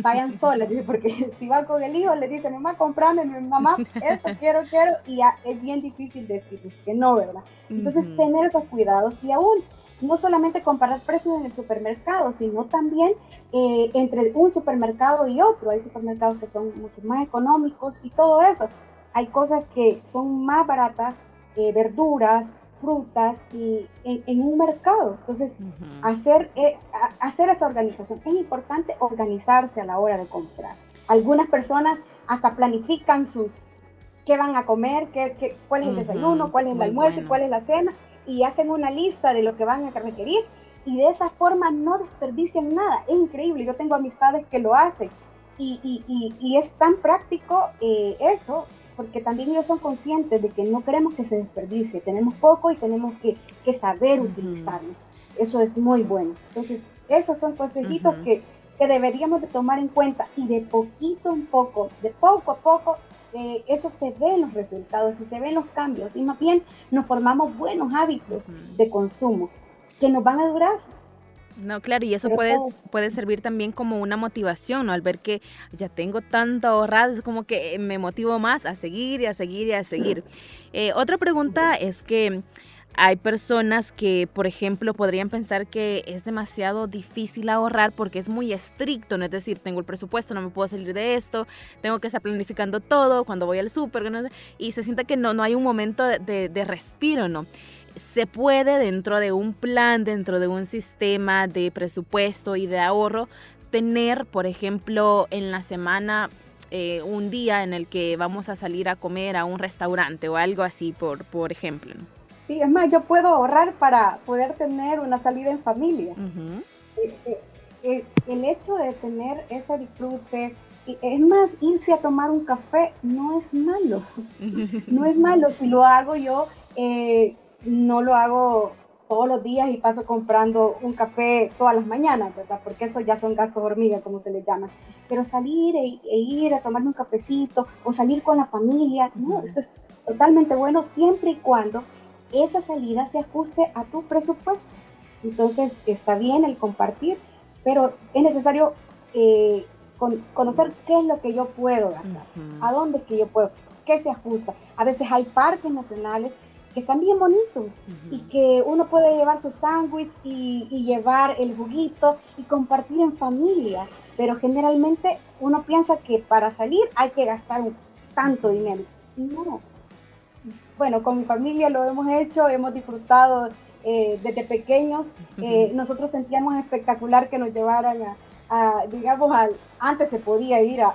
vayan 0.02 0.32
solas, 0.32 0.68
porque 0.86 1.10
si 1.38 1.48
va 1.48 1.64
con 1.64 1.82
el 1.82 1.96
hijo 1.96 2.14
le 2.14 2.28
dice, 2.28 2.50
mamá, 2.50 2.74
comprame, 2.74 3.24
mi 3.24 3.40
mamá, 3.46 3.76
esto 3.94 4.30
quiero, 4.38 4.62
quiero, 4.70 4.92
y 5.06 5.16
ya 5.16 5.36
es 5.44 5.60
bien 5.60 5.82
difícil 5.82 6.26
decir 6.26 6.60
que 6.84 6.94
no, 6.94 7.16
¿verdad? 7.16 7.42
Entonces, 7.68 8.14
tener 8.16 8.46
esos 8.46 8.64
cuidados 8.64 9.18
y 9.22 9.32
aún 9.32 9.62
no 10.00 10.16
solamente 10.16 10.62
comparar 10.62 11.00
precios 11.00 11.38
en 11.38 11.46
el 11.46 11.52
supermercado, 11.52 12.32
sino 12.32 12.64
también 12.64 13.12
eh, 13.52 13.90
entre 13.94 14.32
un 14.34 14.50
supermercado 14.50 15.26
y 15.26 15.40
otro. 15.40 15.70
Hay 15.70 15.80
supermercados 15.80 16.38
que 16.38 16.46
son 16.46 16.78
mucho 16.80 17.00
más 17.02 17.24
económicos 17.24 17.98
y 18.02 18.10
todo 18.10 18.42
eso. 18.42 18.68
Hay 19.12 19.26
cosas 19.26 19.64
que 19.74 20.00
son 20.04 20.44
más 20.44 20.66
baratas, 20.66 21.18
eh, 21.56 21.72
verduras, 21.72 22.52
frutas 22.78 23.44
y 23.52 23.86
en, 24.04 24.40
un 24.40 24.58
mercado. 24.58 25.16
Entonces, 25.20 25.58
hacer, 26.02 26.50
eh, 26.56 26.76
hacer 27.20 27.50
esa 27.50 27.66
organización. 27.66 28.20
Es 28.24 28.34
importante 28.34 28.96
organizarse 28.98 29.80
a 29.80 29.84
la 29.84 29.98
hora 29.98 30.18
de 30.18 30.26
comprar. 30.26 30.76
Algunas 31.06 31.48
personas 31.48 31.98
hasta 32.26 32.54
planifican 32.54 33.26
sus 33.26 33.58
qué 34.24 34.36
van 34.36 34.56
a 34.56 34.66
comer, 34.66 35.08
qué, 35.08 35.56
cuál 35.68 35.82
es 35.82 35.88
el 35.88 35.96
desayuno, 35.96 36.52
cuál 36.52 36.66
es 36.66 36.74
el 36.74 36.82
almuerzo 36.82 37.20
y 37.20 37.24
cuál 37.24 37.42
es 37.42 37.50
la 37.50 37.62
cena, 37.62 37.94
y 38.26 38.44
hacen 38.44 38.70
una 38.70 38.90
lista 38.90 39.32
de 39.32 39.42
lo 39.42 39.56
que 39.56 39.64
van 39.64 39.86
a 39.86 39.90
requerir 39.90 40.44
y 40.84 40.98
de 40.98 41.08
esa 41.08 41.30
forma 41.30 41.70
no 41.70 41.98
desperdician 41.98 42.74
nada. 42.74 43.04
Es 43.08 43.14
increíble, 43.14 43.64
yo 43.64 43.74
tengo 43.74 43.94
amistades 43.94 44.46
que 44.46 44.58
lo 44.58 44.74
hacen 44.74 45.10
y, 45.58 45.80
y, 45.82 46.34
y, 46.38 46.56
es 46.56 46.70
tan 46.72 46.96
práctico 46.96 47.70
eh, 47.80 48.16
eso 48.20 48.66
porque 48.98 49.20
también 49.20 49.50
ellos 49.50 49.64
son 49.64 49.78
conscientes 49.78 50.42
de 50.42 50.48
que 50.48 50.64
no 50.64 50.82
queremos 50.82 51.14
que 51.14 51.24
se 51.24 51.36
desperdicie, 51.36 52.00
tenemos 52.00 52.34
poco 52.34 52.72
y 52.72 52.74
tenemos 52.74 53.14
que, 53.22 53.36
saber 53.72 54.20
utilizarlo. 54.20 54.88
Eso 55.36 55.60
es 55.60 55.78
muy 55.78 56.02
bueno. 56.02 56.34
Entonces, 56.48 56.82
esos 57.08 57.38
son 57.38 57.54
consejitos 57.54 58.16
que, 58.24 58.42
deberíamos 58.80 59.40
de 59.40 59.46
tomar 59.46 59.78
en 59.78 59.86
cuenta 59.86 60.26
y 60.34 60.48
de 60.48 60.62
poquito 60.62 61.32
en 61.32 61.46
poco, 61.46 61.90
de 62.02 62.10
poco 62.10 62.50
a 62.50 62.56
poco, 62.56 62.96
eh, 63.34 63.62
eso 63.68 63.88
se 63.88 64.10
ve 64.10 64.34
en 64.34 64.40
los 64.40 64.54
resultados 64.54 65.20
y 65.20 65.26
se 65.26 65.38
ven 65.38 65.54
los 65.54 65.66
cambios. 65.66 66.16
Y 66.16 66.22
más 66.22 66.40
bien 66.40 66.64
nos 66.90 67.06
formamos 67.06 67.56
buenos 67.56 67.94
hábitos 67.94 68.48
de 68.76 68.90
consumo 68.90 69.48
que 70.00 70.08
nos 70.08 70.24
van 70.24 70.40
a 70.40 70.48
durar 70.48 70.72
no, 71.58 71.80
claro, 71.80 72.04
y 72.04 72.14
eso 72.14 72.30
puede, 72.30 72.56
puede 72.90 73.10
servir 73.10 73.40
también 73.40 73.72
como 73.72 73.98
una 73.98 74.16
motivación, 74.16 74.86
¿no? 74.86 74.92
Al 74.92 75.02
ver 75.02 75.18
que 75.18 75.42
ya 75.72 75.88
tengo 75.88 76.20
tanto 76.20 76.68
ahorrado, 76.68 77.12
es 77.12 77.22
como 77.22 77.44
que 77.44 77.78
me 77.78 77.98
motivo 77.98 78.38
más 78.38 78.64
a 78.64 78.74
seguir 78.74 79.20
y 79.20 79.26
a 79.26 79.34
seguir 79.34 79.66
y 79.66 79.72
a 79.72 79.84
seguir. 79.84 80.24
Eh, 80.74 80.92
otra 80.94 81.16
pregunta 81.16 81.74
es 81.74 82.02
que 82.02 82.42
hay 82.94 83.16
personas 83.16 83.90
que, 83.90 84.28
por 84.30 84.46
ejemplo, 84.46 84.92
podrían 84.92 85.30
pensar 85.30 85.66
que 85.66 86.04
es 86.06 86.24
demasiado 86.24 86.86
difícil 86.86 87.48
ahorrar 87.48 87.92
porque 87.92 88.18
es 88.18 88.28
muy 88.28 88.52
estricto, 88.52 89.16
¿no? 89.16 89.24
Es 89.24 89.30
decir, 89.30 89.60
tengo 89.60 89.78
el 89.78 89.86
presupuesto, 89.86 90.34
no 90.34 90.42
me 90.42 90.50
puedo 90.50 90.68
salir 90.68 90.92
de 90.92 91.14
esto, 91.14 91.46
tengo 91.80 92.00
que 92.00 92.08
estar 92.08 92.20
planificando 92.20 92.80
todo 92.80 93.24
cuando 93.24 93.46
voy 93.46 93.58
al 93.58 93.70
súper, 93.70 94.10
¿no? 94.10 94.28
y 94.58 94.72
se 94.72 94.82
siente 94.82 95.04
que 95.04 95.16
no, 95.16 95.32
no 95.32 95.42
hay 95.42 95.54
un 95.54 95.62
momento 95.62 96.04
de, 96.04 96.48
de 96.48 96.64
respiro, 96.64 97.28
¿no? 97.28 97.46
Se 97.98 98.26
puede 98.26 98.78
dentro 98.78 99.20
de 99.20 99.32
un 99.32 99.52
plan, 99.52 100.04
dentro 100.04 100.40
de 100.40 100.48
un 100.48 100.66
sistema 100.66 101.46
de 101.46 101.70
presupuesto 101.70 102.56
y 102.56 102.66
de 102.66 102.78
ahorro, 102.80 103.28
tener, 103.70 104.26
por 104.26 104.46
ejemplo, 104.46 105.26
en 105.30 105.50
la 105.50 105.62
semana 105.62 106.30
eh, 106.70 107.02
un 107.02 107.30
día 107.30 107.62
en 107.62 107.72
el 107.72 107.86
que 107.86 108.16
vamos 108.16 108.48
a 108.48 108.56
salir 108.56 108.88
a 108.88 108.96
comer 108.96 109.36
a 109.36 109.44
un 109.44 109.58
restaurante 109.58 110.28
o 110.28 110.36
algo 110.36 110.62
así, 110.62 110.92
por, 110.92 111.24
por 111.24 111.52
ejemplo. 111.52 111.94
Sí, 112.46 112.60
es 112.60 112.68
más, 112.68 112.90
yo 112.90 113.02
puedo 113.02 113.28
ahorrar 113.28 113.74
para 113.74 114.18
poder 114.26 114.54
tener 114.54 115.00
una 115.00 115.18
salida 115.22 115.50
en 115.50 115.62
familia. 115.62 116.14
Eh, 116.96 117.40
eh, 117.82 118.04
el 118.26 118.44
hecho 118.44 118.74
de 118.76 118.92
tener 118.94 119.44
ese 119.50 119.78
disfrute, 119.78 120.54
es 120.86 121.20
más, 121.20 121.50
irse 121.60 121.92
a 121.92 121.98
tomar 121.98 122.30
un 122.30 122.44
café 122.44 122.92
no 123.02 123.38
es 123.38 123.52
malo. 123.52 124.02
no 124.86 125.04
es 125.04 125.16
malo 125.16 125.50
si 125.50 125.66
lo 125.66 125.84
hago 125.84 126.16
yo 126.16 126.48
no 127.64 128.02
lo 128.02 128.14
hago 128.14 128.72
todos 129.08 129.26
los 129.26 129.42
días 129.42 129.70
y 129.70 129.78
paso 129.78 130.04
comprando 130.04 130.76
un 130.82 130.92
café 130.92 131.50
todas 131.56 131.74
las 131.74 131.86
mañanas, 131.86 132.36
¿verdad? 132.36 132.60
Porque 132.62 132.84
eso 132.84 133.00
ya 133.00 133.16
son 133.16 133.34
gastos 133.34 133.62
hormiga, 133.62 134.00
como 134.00 134.20
se 134.20 134.30
le 134.30 134.42
llama. 134.42 134.68
Pero 135.08 135.24
salir 135.24 135.74
e, 135.76 135.98
e, 136.04 136.16
ir 136.18 136.54
a 136.54 136.60
tomarme 136.60 136.88
un 136.88 136.92
cafecito 136.92 137.66
o 137.84 137.92
salir 137.92 138.22
con 138.22 138.36
la 138.36 138.44
familia, 138.44 139.10
no, 139.14 139.42
eso 139.42 139.60
es 139.60 139.74
totalmente 140.06 140.54
bueno 140.54 140.82
siempre 140.82 141.30
y 141.30 141.36
cuando 141.36 141.82
esa 142.32 142.60
salida 142.60 143.06
se 143.06 143.20
ajuste 143.20 143.72
a 143.74 143.84
tu 143.84 144.02
presupuesto. 144.02 144.66
Entonces 145.24 145.78
está 145.86 146.14
bien 146.14 146.44
el 146.44 146.58
compartir, 146.58 147.18
pero 147.64 147.94
es 148.12 148.22
necesario 148.22 148.74
eh, 149.14 149.66
conocer 150.34 150.72
qué 150.86 150.98
es 150.98 151.04
lo 151.04 151.20
que 151.20 151.32
yo 151.32 151.46
puedo 151.46 151.90
gastar, 151.90 152.22
a 152.60 152.72
dónde 152.72 152.98
es 152.98 153.04
que 153.04 153.18
yo 153.18 153.26
puedo, 153.26 153.50
qué 153.84 154.00
se 154.00 154.10
ajusta. 154.10 154.54
A 154.76 154.84
veces 154.84 155.08
hay 155.10 155.24
parques 155.24 155.72
nacionales 155.72 156.32
que 156.74 156.80
están 156.80 157.00
bien 157.00 157.18
bonitos 157.18 157.72
y 158.10 158.20
que 158.22 158.62
uno 158.64 158.88
puede 158.88 159.16
llevar 159.16 159.38
su 159.38 159.50
sándwich 159.50 160.12
y, 160.22 160.68
y, 160.70 160.84
llevar 160.84 161.36
el 161.38 161.56
juguito 161.56 162.16
y 162.36 162.42
compartir 162.42 163.00
en 163.00 163.16
familia, 163.16 163.86
pero 164.16 164.36
generalmente 164.36 165.18
uno 165.40 165.62
piensa 165.62 165.96
que 165.98 166.18
para 166.18 166.50
salir 166.50 166.82
hay 166.94 167.10
que 167.10 167.24
gastar 167.24 167.62
tanto 168.14 168.50
dinero. 168.50 168.82
No. 169.16 169.60
Bueno, 170.76 171.02
con 171.02 171.18
mi 171.18 171.24
familia 171.24 171.68
lo 171.70 171.84
hemos 171.84 172.08
hecho, 172.08 172.48
hemos 172.48 172.72
disfrutado 172.72 173.48
eh, 173.84 174.18
desde 174.22 174.44
pequeños. 174.44 175.08
Eh, 175.38 175.70
nosotros 175.74 176.10
sentíamos 176.10 176.54
espectacular 176.56 177.28
que 177.28 177.38
nos 177.38 177.52
llevaran 177.52 177.98
a, 178.50 178.86
digamos, 178.90 179.34
al, 179.34 179.56
antes 179.78 180.08
se 180.10 180.18
podía 180.18 180.60
ir 180.62 180.82
a, 180.82 180.94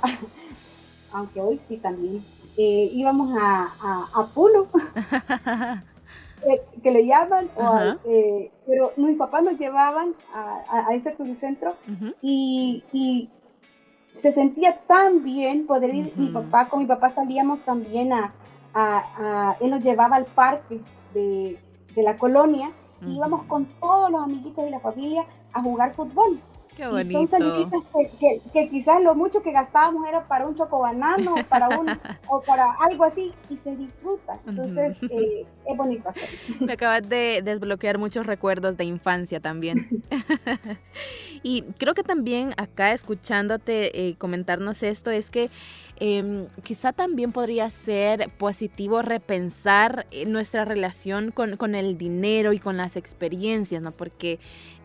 aunque 1.12 1.41
hoy 1.41 1.57
sí 1.57 1.77
también, 1.77 2.25
eh, 2.58 2.89
íbamos 2.94 3.36
a, 3.39 4.08
a, 4.13 4.26
Puno, 4.34 4.68
que 6.84 6.92
le 6.92 7.06
llaman, 7.06 7.50
pero 8.66 8.92
mis 8.98 9.18
papás 9.18 9.44
nos 9.44 9.58
llevaban 9.58 10.13
a, 10.34 10.94
ese 10.94 11.12
turicentro 11.12 11.76
y, 12.22 12.84
y, 12.92 13.30
se 14.12 14.32
sentía 14.32 14.78
tan 14.86 15.24
bien 15.24 15.66
poder 15.66 15.96
ir, 15.96 16.13
mi 16.16 16.28
papá, 16.28 16.70
con 16.70 16.80
mi 16.80 16.86
papá 16.86 17.10
salíamos 17.10 17.63
también 17.63 18.13
a, 18.13 18.34
él 19.60 19.70
nos 19.70 19.82
llevaba 19.82 20.18
al 20.18 20.26
parque 20.26 20.80
de, 21.13 21.60
de 21.96 22.04
la 22.04 22.18
colonia 22.18 22.72
íbamos 23.08 23.44
con 23.44 23.66
todos 23.80 24.10
los 24.10 24.24
amiguitos 24.24 24.66
y 24.68 24.70
la 24.70 24.80
familia 24.80 25.26
a 25.52 25.62
jugar 25.62 25.94
fútbol. 25.94 26.39
Qué 26.75 26.88
bonito. 26.88 27.09
Y 27.09 27.13
son 27.13 27.27
saliditas 27.27 27.81
que, 28.19 28.41
que, 28.51 28.69
quizás 28.69 29.01
lo 29.01 29.15
mucho 29.15 29.41
que 29.41 29.51
gastábamos 29.51 30.07
era 30.07 30.27
para 30.27 30.47
un 30.47 30.55
chocobanano 30.55 31.36
para 31.49 31.69
un, 31.77 31.88
o 32.27 32.41
para 32.41 32.71
algo 32.79 33.03
así 33.03 33.31
y 33.49 33.57
se 33.57 33.75
disfruta. 33.75 34.39
Entonces 34.47 35.01
eh, 35.03 35.45
es 35.65 35.77
bonito 35.77 36.09
hacerlo. 36.09 36.38
Me 36.59 36.73
acabas 36.73 37.07
de 37.07 37.41
desbloquear 37.43 37.97
muchos 37.97 38.25
recuerdos 38.25 38.77
de 38.77 38.86
infancia 38.86 39.39
también. 39.39 40.03
y 41.43 41.63
creo 41.77 41.93
que 41.93 42.03
también 42.03 42.53
acá 42.57 42.93
escuchándote 42.93 44.07
eh, 44.07 44.15
comentarnos 44.17 44.83
esto 44.83 45.12
es 45.12 45.29
que 45.29 45.49
Em, 45.97 46.47
quizá 46.63 46.91
también 46.91 47.31
podría 47.31 47.69
ser 47.69 48.31
positivo 48.38 49.03
repensar 49.03 50.07
eh, 50.09 50.25
nuestra 50.25 50.65
relación 50.65 51.31
con, 51.31 51.55
con, 51.55 51.75
el 51.75 51.97
dinero 51.97 52.51
y 52.51 52.59
con 52.59 52.77
las 52.77 52.97
experiencias, 52.97 53.81
¿no? 53.81 53.91
Porque 53.91 54.39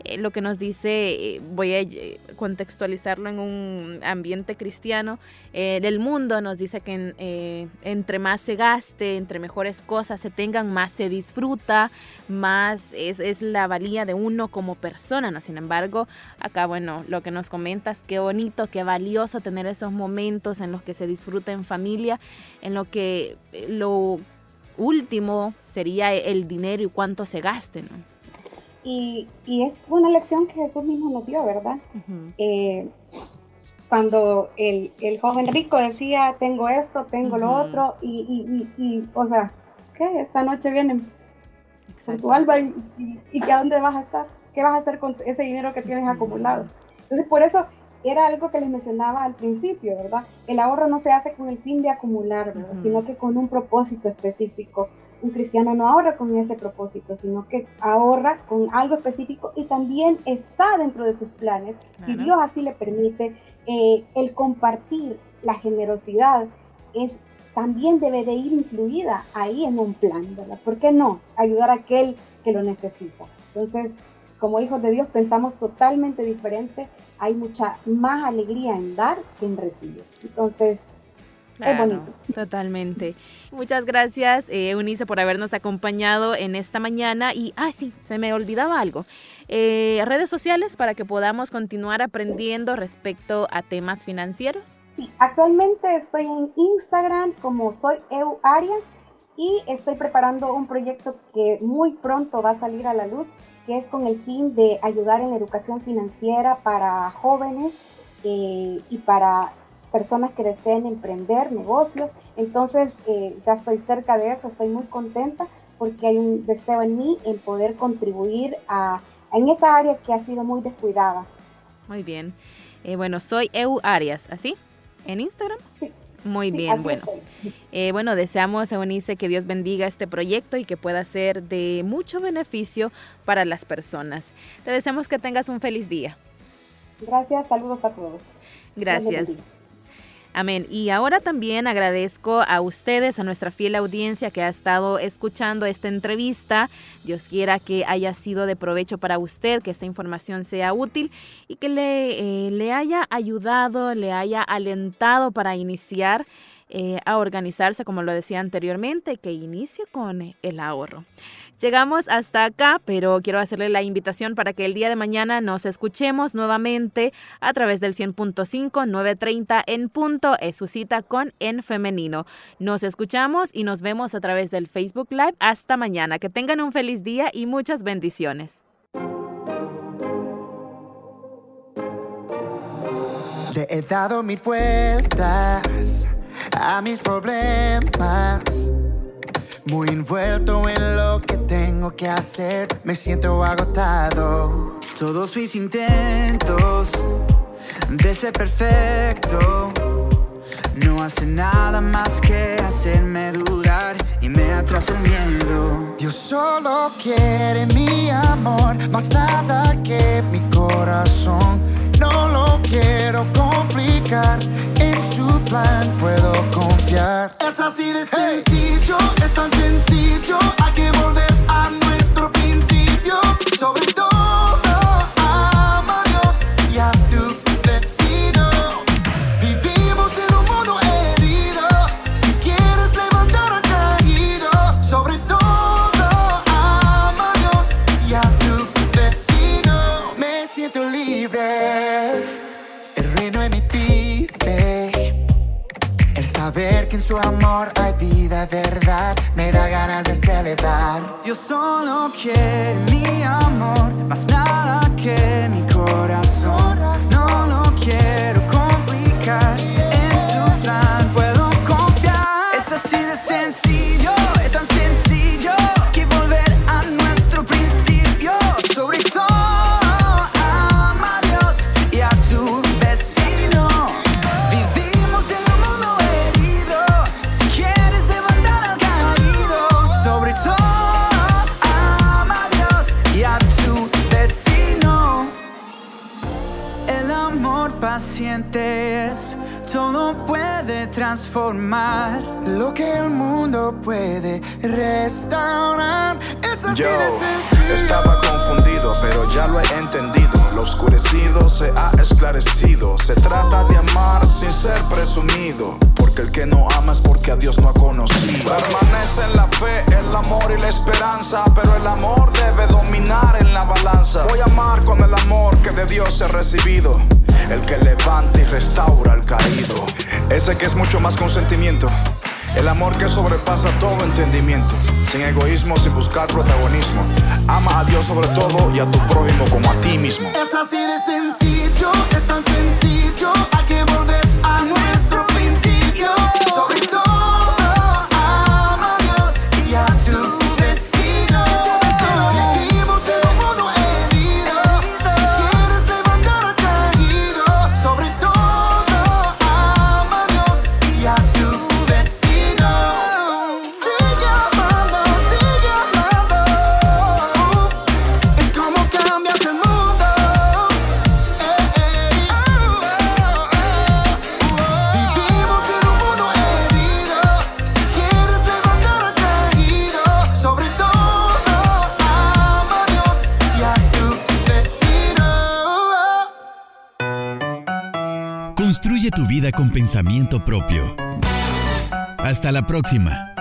eh, 0.04 0.16
lo 0.18 0.30
que 0.30 0.40
nos 0.40 0.58
dice, 0.58 0.88
eh, 0.90 1.40
voy 1.54 1.72
a 1.72 1.80
eh, 1.80 2.20
contextualizarlo 2.36 3.28
en 3.28 3.38
un 3.38 4.00
ambiente 4.02 4.56
cristiano, 4.56 5.18
del 5.52 5.98
mundo 5.98 6.40
nos 6.40 6.58
dice 6.58 6.80
que 6.80 7.68
entre 7.82 8.18
más 8.20 8.40
se 8.40 8.54
gaste, 8.54 9.16
entre 9.16 9.40
mejores 9.40 9.82
cosas 9.82 10.20
se 10.20 10.30
tengan, 10.30 10.72
más 10.72 10.92
se 10.92 11.08
disfruta, 11.08 11.90
más 12.28 12.84
es, 12.92 13.18
es, 13.18 13.42
la 13.42 13.66
valía 13.66 14.04
de 14.04 14.14
uno 14.14 14.48
como 14.48 14.76
persona, 14.76 15.32
¿no? 15.32 15.40
Sin 15.40 15.58
embargo, 15.58 16.06
acá, 16.38 16.66
bueno, 16.66 17.04
lo 17.08 17.22
que 17.22 17.32
nos 17.32 17.50
comentas, 17.50 18.04
qué 18.06 18.20
bonito, 18.20 18.68
qué 18.68 18.84
valioso 18.84 19.40
tener 19.40 19.66
esos 19.66 19.90
momentos 19.90 20.60
en 20.60 20.70
los 20.70 20.82
que 20.82 20.94
se 20.94 21.08
disfruta 21.08 21.50
en 21.50 21.64
familia, 21.64 22.20
en 22.62 22.74
lo 22.74 22.84
que 22.84 23.36
lo 23.68 24.20
último 24.76 25.54
sería 25.60 26.14
el 26.14 26.46
dinero 26.46 26.84
y 26.84 26.88
cuánto 26.88 27.26
se 27.26 27.40
gaste, 27.40 27.82
¿no? 27.82 28.17
Y, 28.84 29.28
es 29.46 29.84
una 29.88 30.08
lección 30.08 30.46
que 30.46 30.54
Jesús 30.54 30.84
mismo 30.84 31.10
nos 31.10 31.26
dio, 31.26 31.44
¿verdad? 31.44 31.76
Eh, 32.38 32.88
cuando 33.88 34.50
el, 34.56 34.92
joven 35.20 35.46
rico 35.46 35.76
decía, 35.76 36.36
tengo 36.38 36.68
esto, 36.68 37.06
tengo 37.10 37.38
lo 37.38 37.50
otro, 37.52 37.96
y, 38.00 38.66
y, 38.76 39.08
o 39.14 39.26
sea, 39.26 39.52
¿qué? 39.94 40.20
Esta 40.20 40.42
noche 40.42 40.70
vienen 40.70 41.10
con 42.04 42.18
tu 42.18 42.32
alba 42.32 42.58
y, 42.58 42.72
y, 43.32 43.50
a 43.50 43.58
dónde 43.58 43.80
vas 43.80 43.96
a 43.96 44.00
estar? 44.00 44.26
¿Qué 44.54 44.62
vas 44.62 44.74
a 44.74 44.78
hacer 44.78 44.98
con 44.98 45.16
ese 45.26 45.42
dinero 45.42 45.72
que 45.72 45.82
tienes 45.82 46.08
acumulado? 46.08 46.66
Entonces, 47.02 47.26
por 47.26 47.42
eso 47.42 47.66
era 48.04 48.26
algo 48.26 48.50
que 48.50 48.60
les 48.60 48.68
mencionaba 48.68 49.24
al 49.24 49.34
principio, 49.34 49.96
¿verdad? 49.96 50.24
El 50.46 50.60
ahorro 50.60 50.88
no 50.88 50.98
se 50.98 51.12
hace 51.12 51.34
con 51.34 51.48
el 51.48 51.58
fin 51.58 51.82
de 51.82 51.90
acumular, 51.90 52.54
Sino 52.82 53.04
que 53.04 53.16
con 53.16 53.36
un 53.36 53.48
propósito 53.48 54.08
específico 54.08 54.88
un 55.22 55.30
cristiano 55.30 55.74
no 55.74 55.88
ahorra 55.88 56.16
con 56.16 56.36
ese 56.36 56.54
propósito, 56.54 57.16
sino 57.16 57.48
que 57.48 57.66
ahorra 57.80 58.38
con 58.48 58.68
algo 58.72 58.94
específico 58.96 59.52
y 59.56 59.64
también 59.64 60.18
está 60.24 60.76
dentro 60.78 61.04
de 61.04 61.14
sus 61.14 61.28
planes, 61.28 61.76
si 62.04 62.14
Dios 62.14 62.36
así 62.40 62.62
le 62.62 62.72
permite, 62.72 63.36
eh, 63.66 64.04
el 64.14 64.32
compartir 64.32 65.18
la 65.42 65.54
generosidad 65.54 66.46
es 66.94 67.18
también 67.54 67.98
debe 67.98 68.24
de 68.24 68.34
ir 68.34 68.52
incluida 68.52 69.24
ahí 69.34 69.64
en 69.64 69.78
un 69.78 69.94
plan, 69.94 70.36
¿verdad? 70.36 70.60
¿Por 70.64 70.76
qué 70.78 70.92
no? 70.92 71.20
Ayudar 71.36 71.70
a 71.70 71.74
aquel 71.74 72.16
que 72.44 72.52
lo 72.52 72.62
necesita. 72.62 73.24
Entonces, 73.48 73.96
como 74.38 74.60
hijos 74.60 74.80
de 74.80 74.92
Dios 74.92 75.08
pensamos 75.08 75.58
totalmente 75.58 76.22
diferente, 76.22 76.88
hay 77.18 77.34
mucha 77.34 77.76
más 77.84 78.24
alegría 78.24 78.76
en 78.76 78.94
dar 78.94 79.18
que 79.40 79.46
en 79.46 79.56
recibir. 79.56 80.04
Entonces, 80.22 80.84
bonito. 81.58 82.12
Totalmente. 82.34 83.14
Muchas 83.50 83.84
gracias, 83.84 84.48
eh, 84.48 84.70
Eunice, 84.70 85.06
por 85.06 85.20
habernos 85.20 85.52
acompañado 85.54 86.34
en 86.34 86.54
esta 86.54 86.78
mañana. 86.78 87.34
Y, 87.34 87.52
ah, 87.56 87.72
sí, 87.72 87.92
se 88.02 88.18
me 88.18 88.32
olvidaba 88.32 88.80
algo. 88.80 89.04
Eh, 89.48 90.02
redes 90.04 90.30
sociales 90.30 90.76
para 90.76 90.94
que 90.94 91.04
podamos 91.04 91.50
continuar 91.50 92.02
aprendiendo 92.02 92.76
respecto 92.76 93.48
a 93.50 93.62
temas 93.62 94.04
financieros. 94.04 94.80
Sí, 94.90 95.10
actualmente 95.18 95.96
estoy 95.96 96.26
en 96.26 96.52
Instagram 96.56 97.32
como 97.40 97.72
soy 97.72 97.96
Eu 98.10 98.40
Arias 98.42 98.82
y 99.36 99.62
estoy 99.68 99.94
preparando 99.94 100.52
un 100.52 100.66
proyecto 100.66 101.16
que 101.32 101.58
muy 101.60 101.92
pronto 101.92 102.42
va 102.42 102.50
a 102.50 102.54
salir 102.58 102.86
a 102.88 102.94
la 102.94 103.06
luz, 103.06 103.28
que 103.66 103.78
es 103.78 103.86
con 103.86 104.06
el 104.06 104.20
fin 104.24 104.56
de 104.56 104.80
ayudar 104.82 105.20
en 105.20 105.32
educación 105.32 105.80
financiera 105.80 106.56
para 106.64 107.10
jóvenes 107.12 107.72
eh, 108.24 108.80
y 108.90 108.98
para 108.98 109.52
personas 109.92 110.32
que 110.32 110.42
deseen 110.42 110.86
emprender 110.86 111.52
negocios. 111.52 112.10
Entonces 112.36 112.96
eh, 113.06 113.36
ya 113.44 113.54
estoy 113.54 113.78
cerca 113.78 114.18
de 114.18 114.32
eso, 114.32 114.48
estoy 114.48 114.68
muy 114.68 114.84
contenta 114.84 115.46
porque 115.78 116.08
hay 116.08 116.16
un 116.16 116.44
deseo 116.46 116.82
en 116.82 116.96
mí 116.96 117.18
en 117.24 117.38
poder 117.38 117.74
contribuir 117.76 118.56
a, 118.66 119.00
en 119.32 119.48
esa 119.48 119.76
área 119.76 119.96
que 119.98 120.12
ha 120.12 120.24
sido 120.24 120.44
muy 120.44 120.60
descuidada. 120.60 121.24
Muy 121.88 122.02
bien. 122.02 122.34
Eh, 122.84 122.96
bueno, 122.96 123.20
soy 123.20 123.50
Eu 123.52 123.80
Arias, 123.82 124.28
¿así? 124.30 124.56
¿En 125.06 125.20
Instagram? 125.20 125.58
Sí. 125.78 125.92
Muy 126.24 126.50
bien, 126.50 126.82
bueno. 126.82 127.02
Eh, 127.72 127.92
bueno, 127.92 128.16
deseamos, 128.16 128.72
Eunice, 128.72 129.16
que 129.16 129.28
Dios 129.28 129.46
bendiga 129.46 129.86
este 129.86 130.06
proyecto 130.06 130.56
y 130.56 130.64
que 130.64 130.76
pueda 130.76 131.04
ser 131.04 131.44
de 131.44 131.82
mucho 131.84 132.20
beneficio 132.20 132.90
para 133.24 133.44
las 133.44 133.64
personas. 133.64 134.32
Te 134.64 134.70
deseamos 134.70 135.08
que 135.08 135.18
tengas 135.18 135.48
un 135.48 135.60
feliz 135.60 135.88
día. 135.88 136.18
Gracias, 137.00 137.46
saludos 137.48 137.84
a 137.84 137.90
todos. 137.90 138.20
Gracias. 138.76 139.38
Amén. 140.38 140.68
Y 140.70 140.90
ahora 140.90 141.18
también 141.18 141.66
agradezco 141.66 142.44
a 142.46 142.60
ustedes, 142.60 143.18
a 143.18 143.24
nuestra 143.24 143.50
fiel 143.50 143.74
audiencia 143.74 144.30
que 144.30 144.40
ha 144.40 144.48
estado 144.48 145.00
escuchando 145.00 145.66
esta 145.66 145.88
entrevista. 145.88 146.70
Dios 147.02 147.24
quiera 147.24 147.58
que 147.58 147.84
haya 147.88 148.14
sido 148.14 148.46
de 148.46 148.54
provecho 148.54 148.98
para 148.98 149.18
usted, 149.18 149.60
que 149.62 149.72
esta 149.72 149.84
información 149.84 150.44
sea 150.44 150.72
útil 150.72 151.10
y 151.48 151.56
que 151.56 151.68
le, 151.68 152.20
eh, 152.20 152.50
le 152.52 152.72
haya 152.72 153.04
ayudado, 153.10 153.96
le 153.96 154.12
haya 154.12 154.40
alentado 154.40 155.32
para 155.32 155.56
iniciar 155.56 156.24
eh, 156.70 156.98
a 157.04 157.16
organizarse, 157.18 157.84
como 157.84 158.02
lo 158.02 158.12
decía 158.12 158.40
anteriormente, 158.40 159.16
que 159.16 159.32
inicie 159.32 159.84
con 159.90 160.34
el 160.42 160.60
ahorro. 160.60 161.04
Llegamos 161.60 162.08
hasta 162.08 162.44
acá, 162.44 162.80
pero 162.84 163.20
quiero 163.20 163.40
hacerle 163.40 163.68
la 163.68 163.82
invitación 163.82 164.36
para 164.36 164.52
que 164.52 164.64
el 164.64 164.74
día 164.74 164.88
de 164.88 164.94
mañana 164.94 165.40
nos 165.40 165.66
escuchemos 165.66 166.36
nuevamente 166.36 167.12
a 167.40 167.52
través 167.52 167.80
del 167.80 167.96
100.5 167.96 168.86
930 168.86 169.64
en 169.66 169.88
punto. 169.88 170.36
Es 170.40 170.56
su 170.56 170.68
cita 170.68 171.02
con 171.02 171.32
En 171.40 171.64
Femenino. 171.64 172.26
Nos 172.60 172.84
escuchamos 172.84 173.50
y 173.52 173.64
nos 173.64 173.82
vemos 173.82 174.14
a 174.14 174.20
través 174.20 174.52
del 174.52 174.68
Facebook 174.68 175.08
Live. 175.10 175.34
Hasta 175.40 175.76
mañana. 175.76 176.20
Que 176.20 176.30
tengan 176.30 176.60
un 176.60 176.70
feliz 176.70 177.02
día 177.02 177.28
y 177.32 177.46
muchas 177.46 177.82
bendiciones. 177.82 178.60
He 183.68 183.82
dado 183.82 184.22
mil 184.22 184.38
a 186.52 186.80
mis 186.82 187.00
problemas 187.00 188.72
muy 189.66 189.88
envuelto 189.88 190.68
en 190.68 190.96
lo 190.96 191.20
que 191.20 191.36
tengo 191.36 191.94
que 191.94 192.08
hacer, 192.08 192.68
me 192.84 192.94
siento 192.94 193.44
agotado. 193.44 194.78
Todos 194.98 195.36
mis 195.36 195.54
intentos 195.54 196.90
de 197.88 198.14
ser 198.14 198.32
perfecto 198.32 199.72
no 200.84 201.02
hacen 201.02 201.34
nada 201.34 201.80
más 201.80 202.20
que 202.20 202.56
hacerme 202.66 203.32
dudar 203.32 203.96
y 204.20 204.28
me 204.28 204.52
atrasa 204.52 204.92
el 204.92 205.00
miedo. 205.00 205.96
Dios 205.98 206.14
solo 206.14 206.90
quiere 207.02 207.66
mi 207.74 208.10
amor 208.10 208.76
más 208.90 209.10
nada 209.10 209.76
que 209.82 210.22
mi 210.30 210.40
corazón. 210.50 211.60
No 211.98 212.28
lo 212.28 212.60
quiero 212.62 213.26
complicar, 213.32 214.38
plan 215.48 215.96
puedo 215.98 216.32
confiar. 216.52 217.32
Es 217.40 217.58
así 217.60 217.92
de 217.92 218.04
sencillo, 218.04 218.98
es 219.24 219.32
tan 219.32 219.50
sencillo, 219.52 220.38
hay 220.62 220.72
que 220.72 220.90
volver 220.98 221.32
a 221.48 221.70
nuestro 221.70 221.87
verdad, 248.46 249.16
me 249.34 249.50
da 249.52 249.68
ganas 249.68 250.04
de 250.04 250.14
celebrar. 250.14 251.02
Dios 251.24 251.38
solo 251.38 252.10
quiere 252.20 252.74
mi 252.90 253.22
amor, 253.22 253.92
más 254.08 254.26
nada 254.26 254.80
que 254.96 255.48
mi 255.50 255.62
corazón. 255.72 256.78
No 257.10 257.46
lo 257.46 257.74
quiero 257.76 258.40
transformar. 291.08 292.20
Lo 292.46 292.74
que 292.74 292.98
el 292.98 293.08
mundo 293.08 293.74
puede 293.82 294.42
restaurar. 294.60 296.18
Es 296.42 296.62
así 296.64 296.82
Yo 296.82 296.90
de 296.98 297.08
sencillo. 297.08 297.74
estaba 297.74 298.20
confundido, 298.20 298.92
pero 299.00 299.26
ya 299.32 299.46
lo 299.46 299.58
he 299.58 299.64
entendido. 299.80 300.27
Lo 300.58 300.64
oscurecido 300.64 301.48
se 301.48 301.72
ha 301.76 301.92
esclarecido. 302.02 302.98
Se 302.98 303.14
trata 303.14 303.62
de 303.68 303.76
amar 303.76 304.26
sin 304.26 304.52
ser 304.52 304.82
presumido. 304.90 305.78
Porque 305.94 306.22
el 306.22 306.32
que 306.32 306.46
no 306.46 306.66
ama 306.76 306.94
es 306.94 307.00
porque 307.00 307.30
a 307.30 307.36
Dios 307.36 307.60
no 307.60 307.68
ha 307.68 307.72
conocido. 307.72 308.56
Permanece 308.56 309.22
en 309.22 309.36
la 309.36 309.46
fe, 309.46 309.84
el 309.86 310.16
amor 310.16 310.52
y 310.52 310.60
la 310.60 310.68
esperanza. 310.68 311.44
Pero 311.54 311.76
el 311.76 311.86
amor 311.86 312.32
debe 312.32 312.66
dominar 312.66 313.36
en 313.38 313.54
la 313.54 313.62
balanza. 313.62 314.24
Voy 314.28 314.40
a 314.40 314.46
amar 314.46 314.84
con 314.84 315.00
el 315.00 315.14
amor 315.14 315.56
que 315.58 315.70
de 315.70 315.86
Dios 315.86 316.20
he 316.22 316.26
recibido. 316.26 317.00
El 317.52 317.60
que 317.60 317.78
levanta 317.78 318.40
y 318.40 318.44
restaura 318.44 319.12
al 319.12 319.24
caído. 319.24 319.86
Ese 320.28 320.58
que 320.58 320.66
es 320.66 320.74
mucho 320.74 320.98
más 320.98 321.16
que 321.16 321.22
un 321.22 321.30
sentimiento. 321.30 321.88
El 322.56 322.68
amor 322.68 322.96
que 322.98 323.08
sobrepasa 323.08 323.68
todo 323.78 324.04
entendimiento, 324.04 324.74
sin 325.04 325.22
egoísmo, 325.22 325.76
sin 325.76 325.94
buscar 325.94 326.26
protagonismo. 326.26 327.04
Ama 327.46 327.80
a 327.80 327.84
Dios 327.84 328.04
sobre 328.06 328.28
todo 328.28 328.74
y 328.74 328.80
a 328.80 328.90
tu 328.90 328.98
prójimo 329.06 329.44
como 329.50 329.70
a 329.70 329.74
ti 329.80 329.98
mismo. 329.98 330.28
Es 330.30 330.54
así 330.54 330.78
de 330.78 331.00
sencillo, 331.00 331.90
es 332.10 332.26
tan 332.26 332.42
sencillo, 332.44 333.32
con 379.52 379.70
pensamiento 379.70 380.44
propio. 380.44 380.96
Hasta 382.18 382.52
la 382.52 382.66
próxima. 382.66 383.37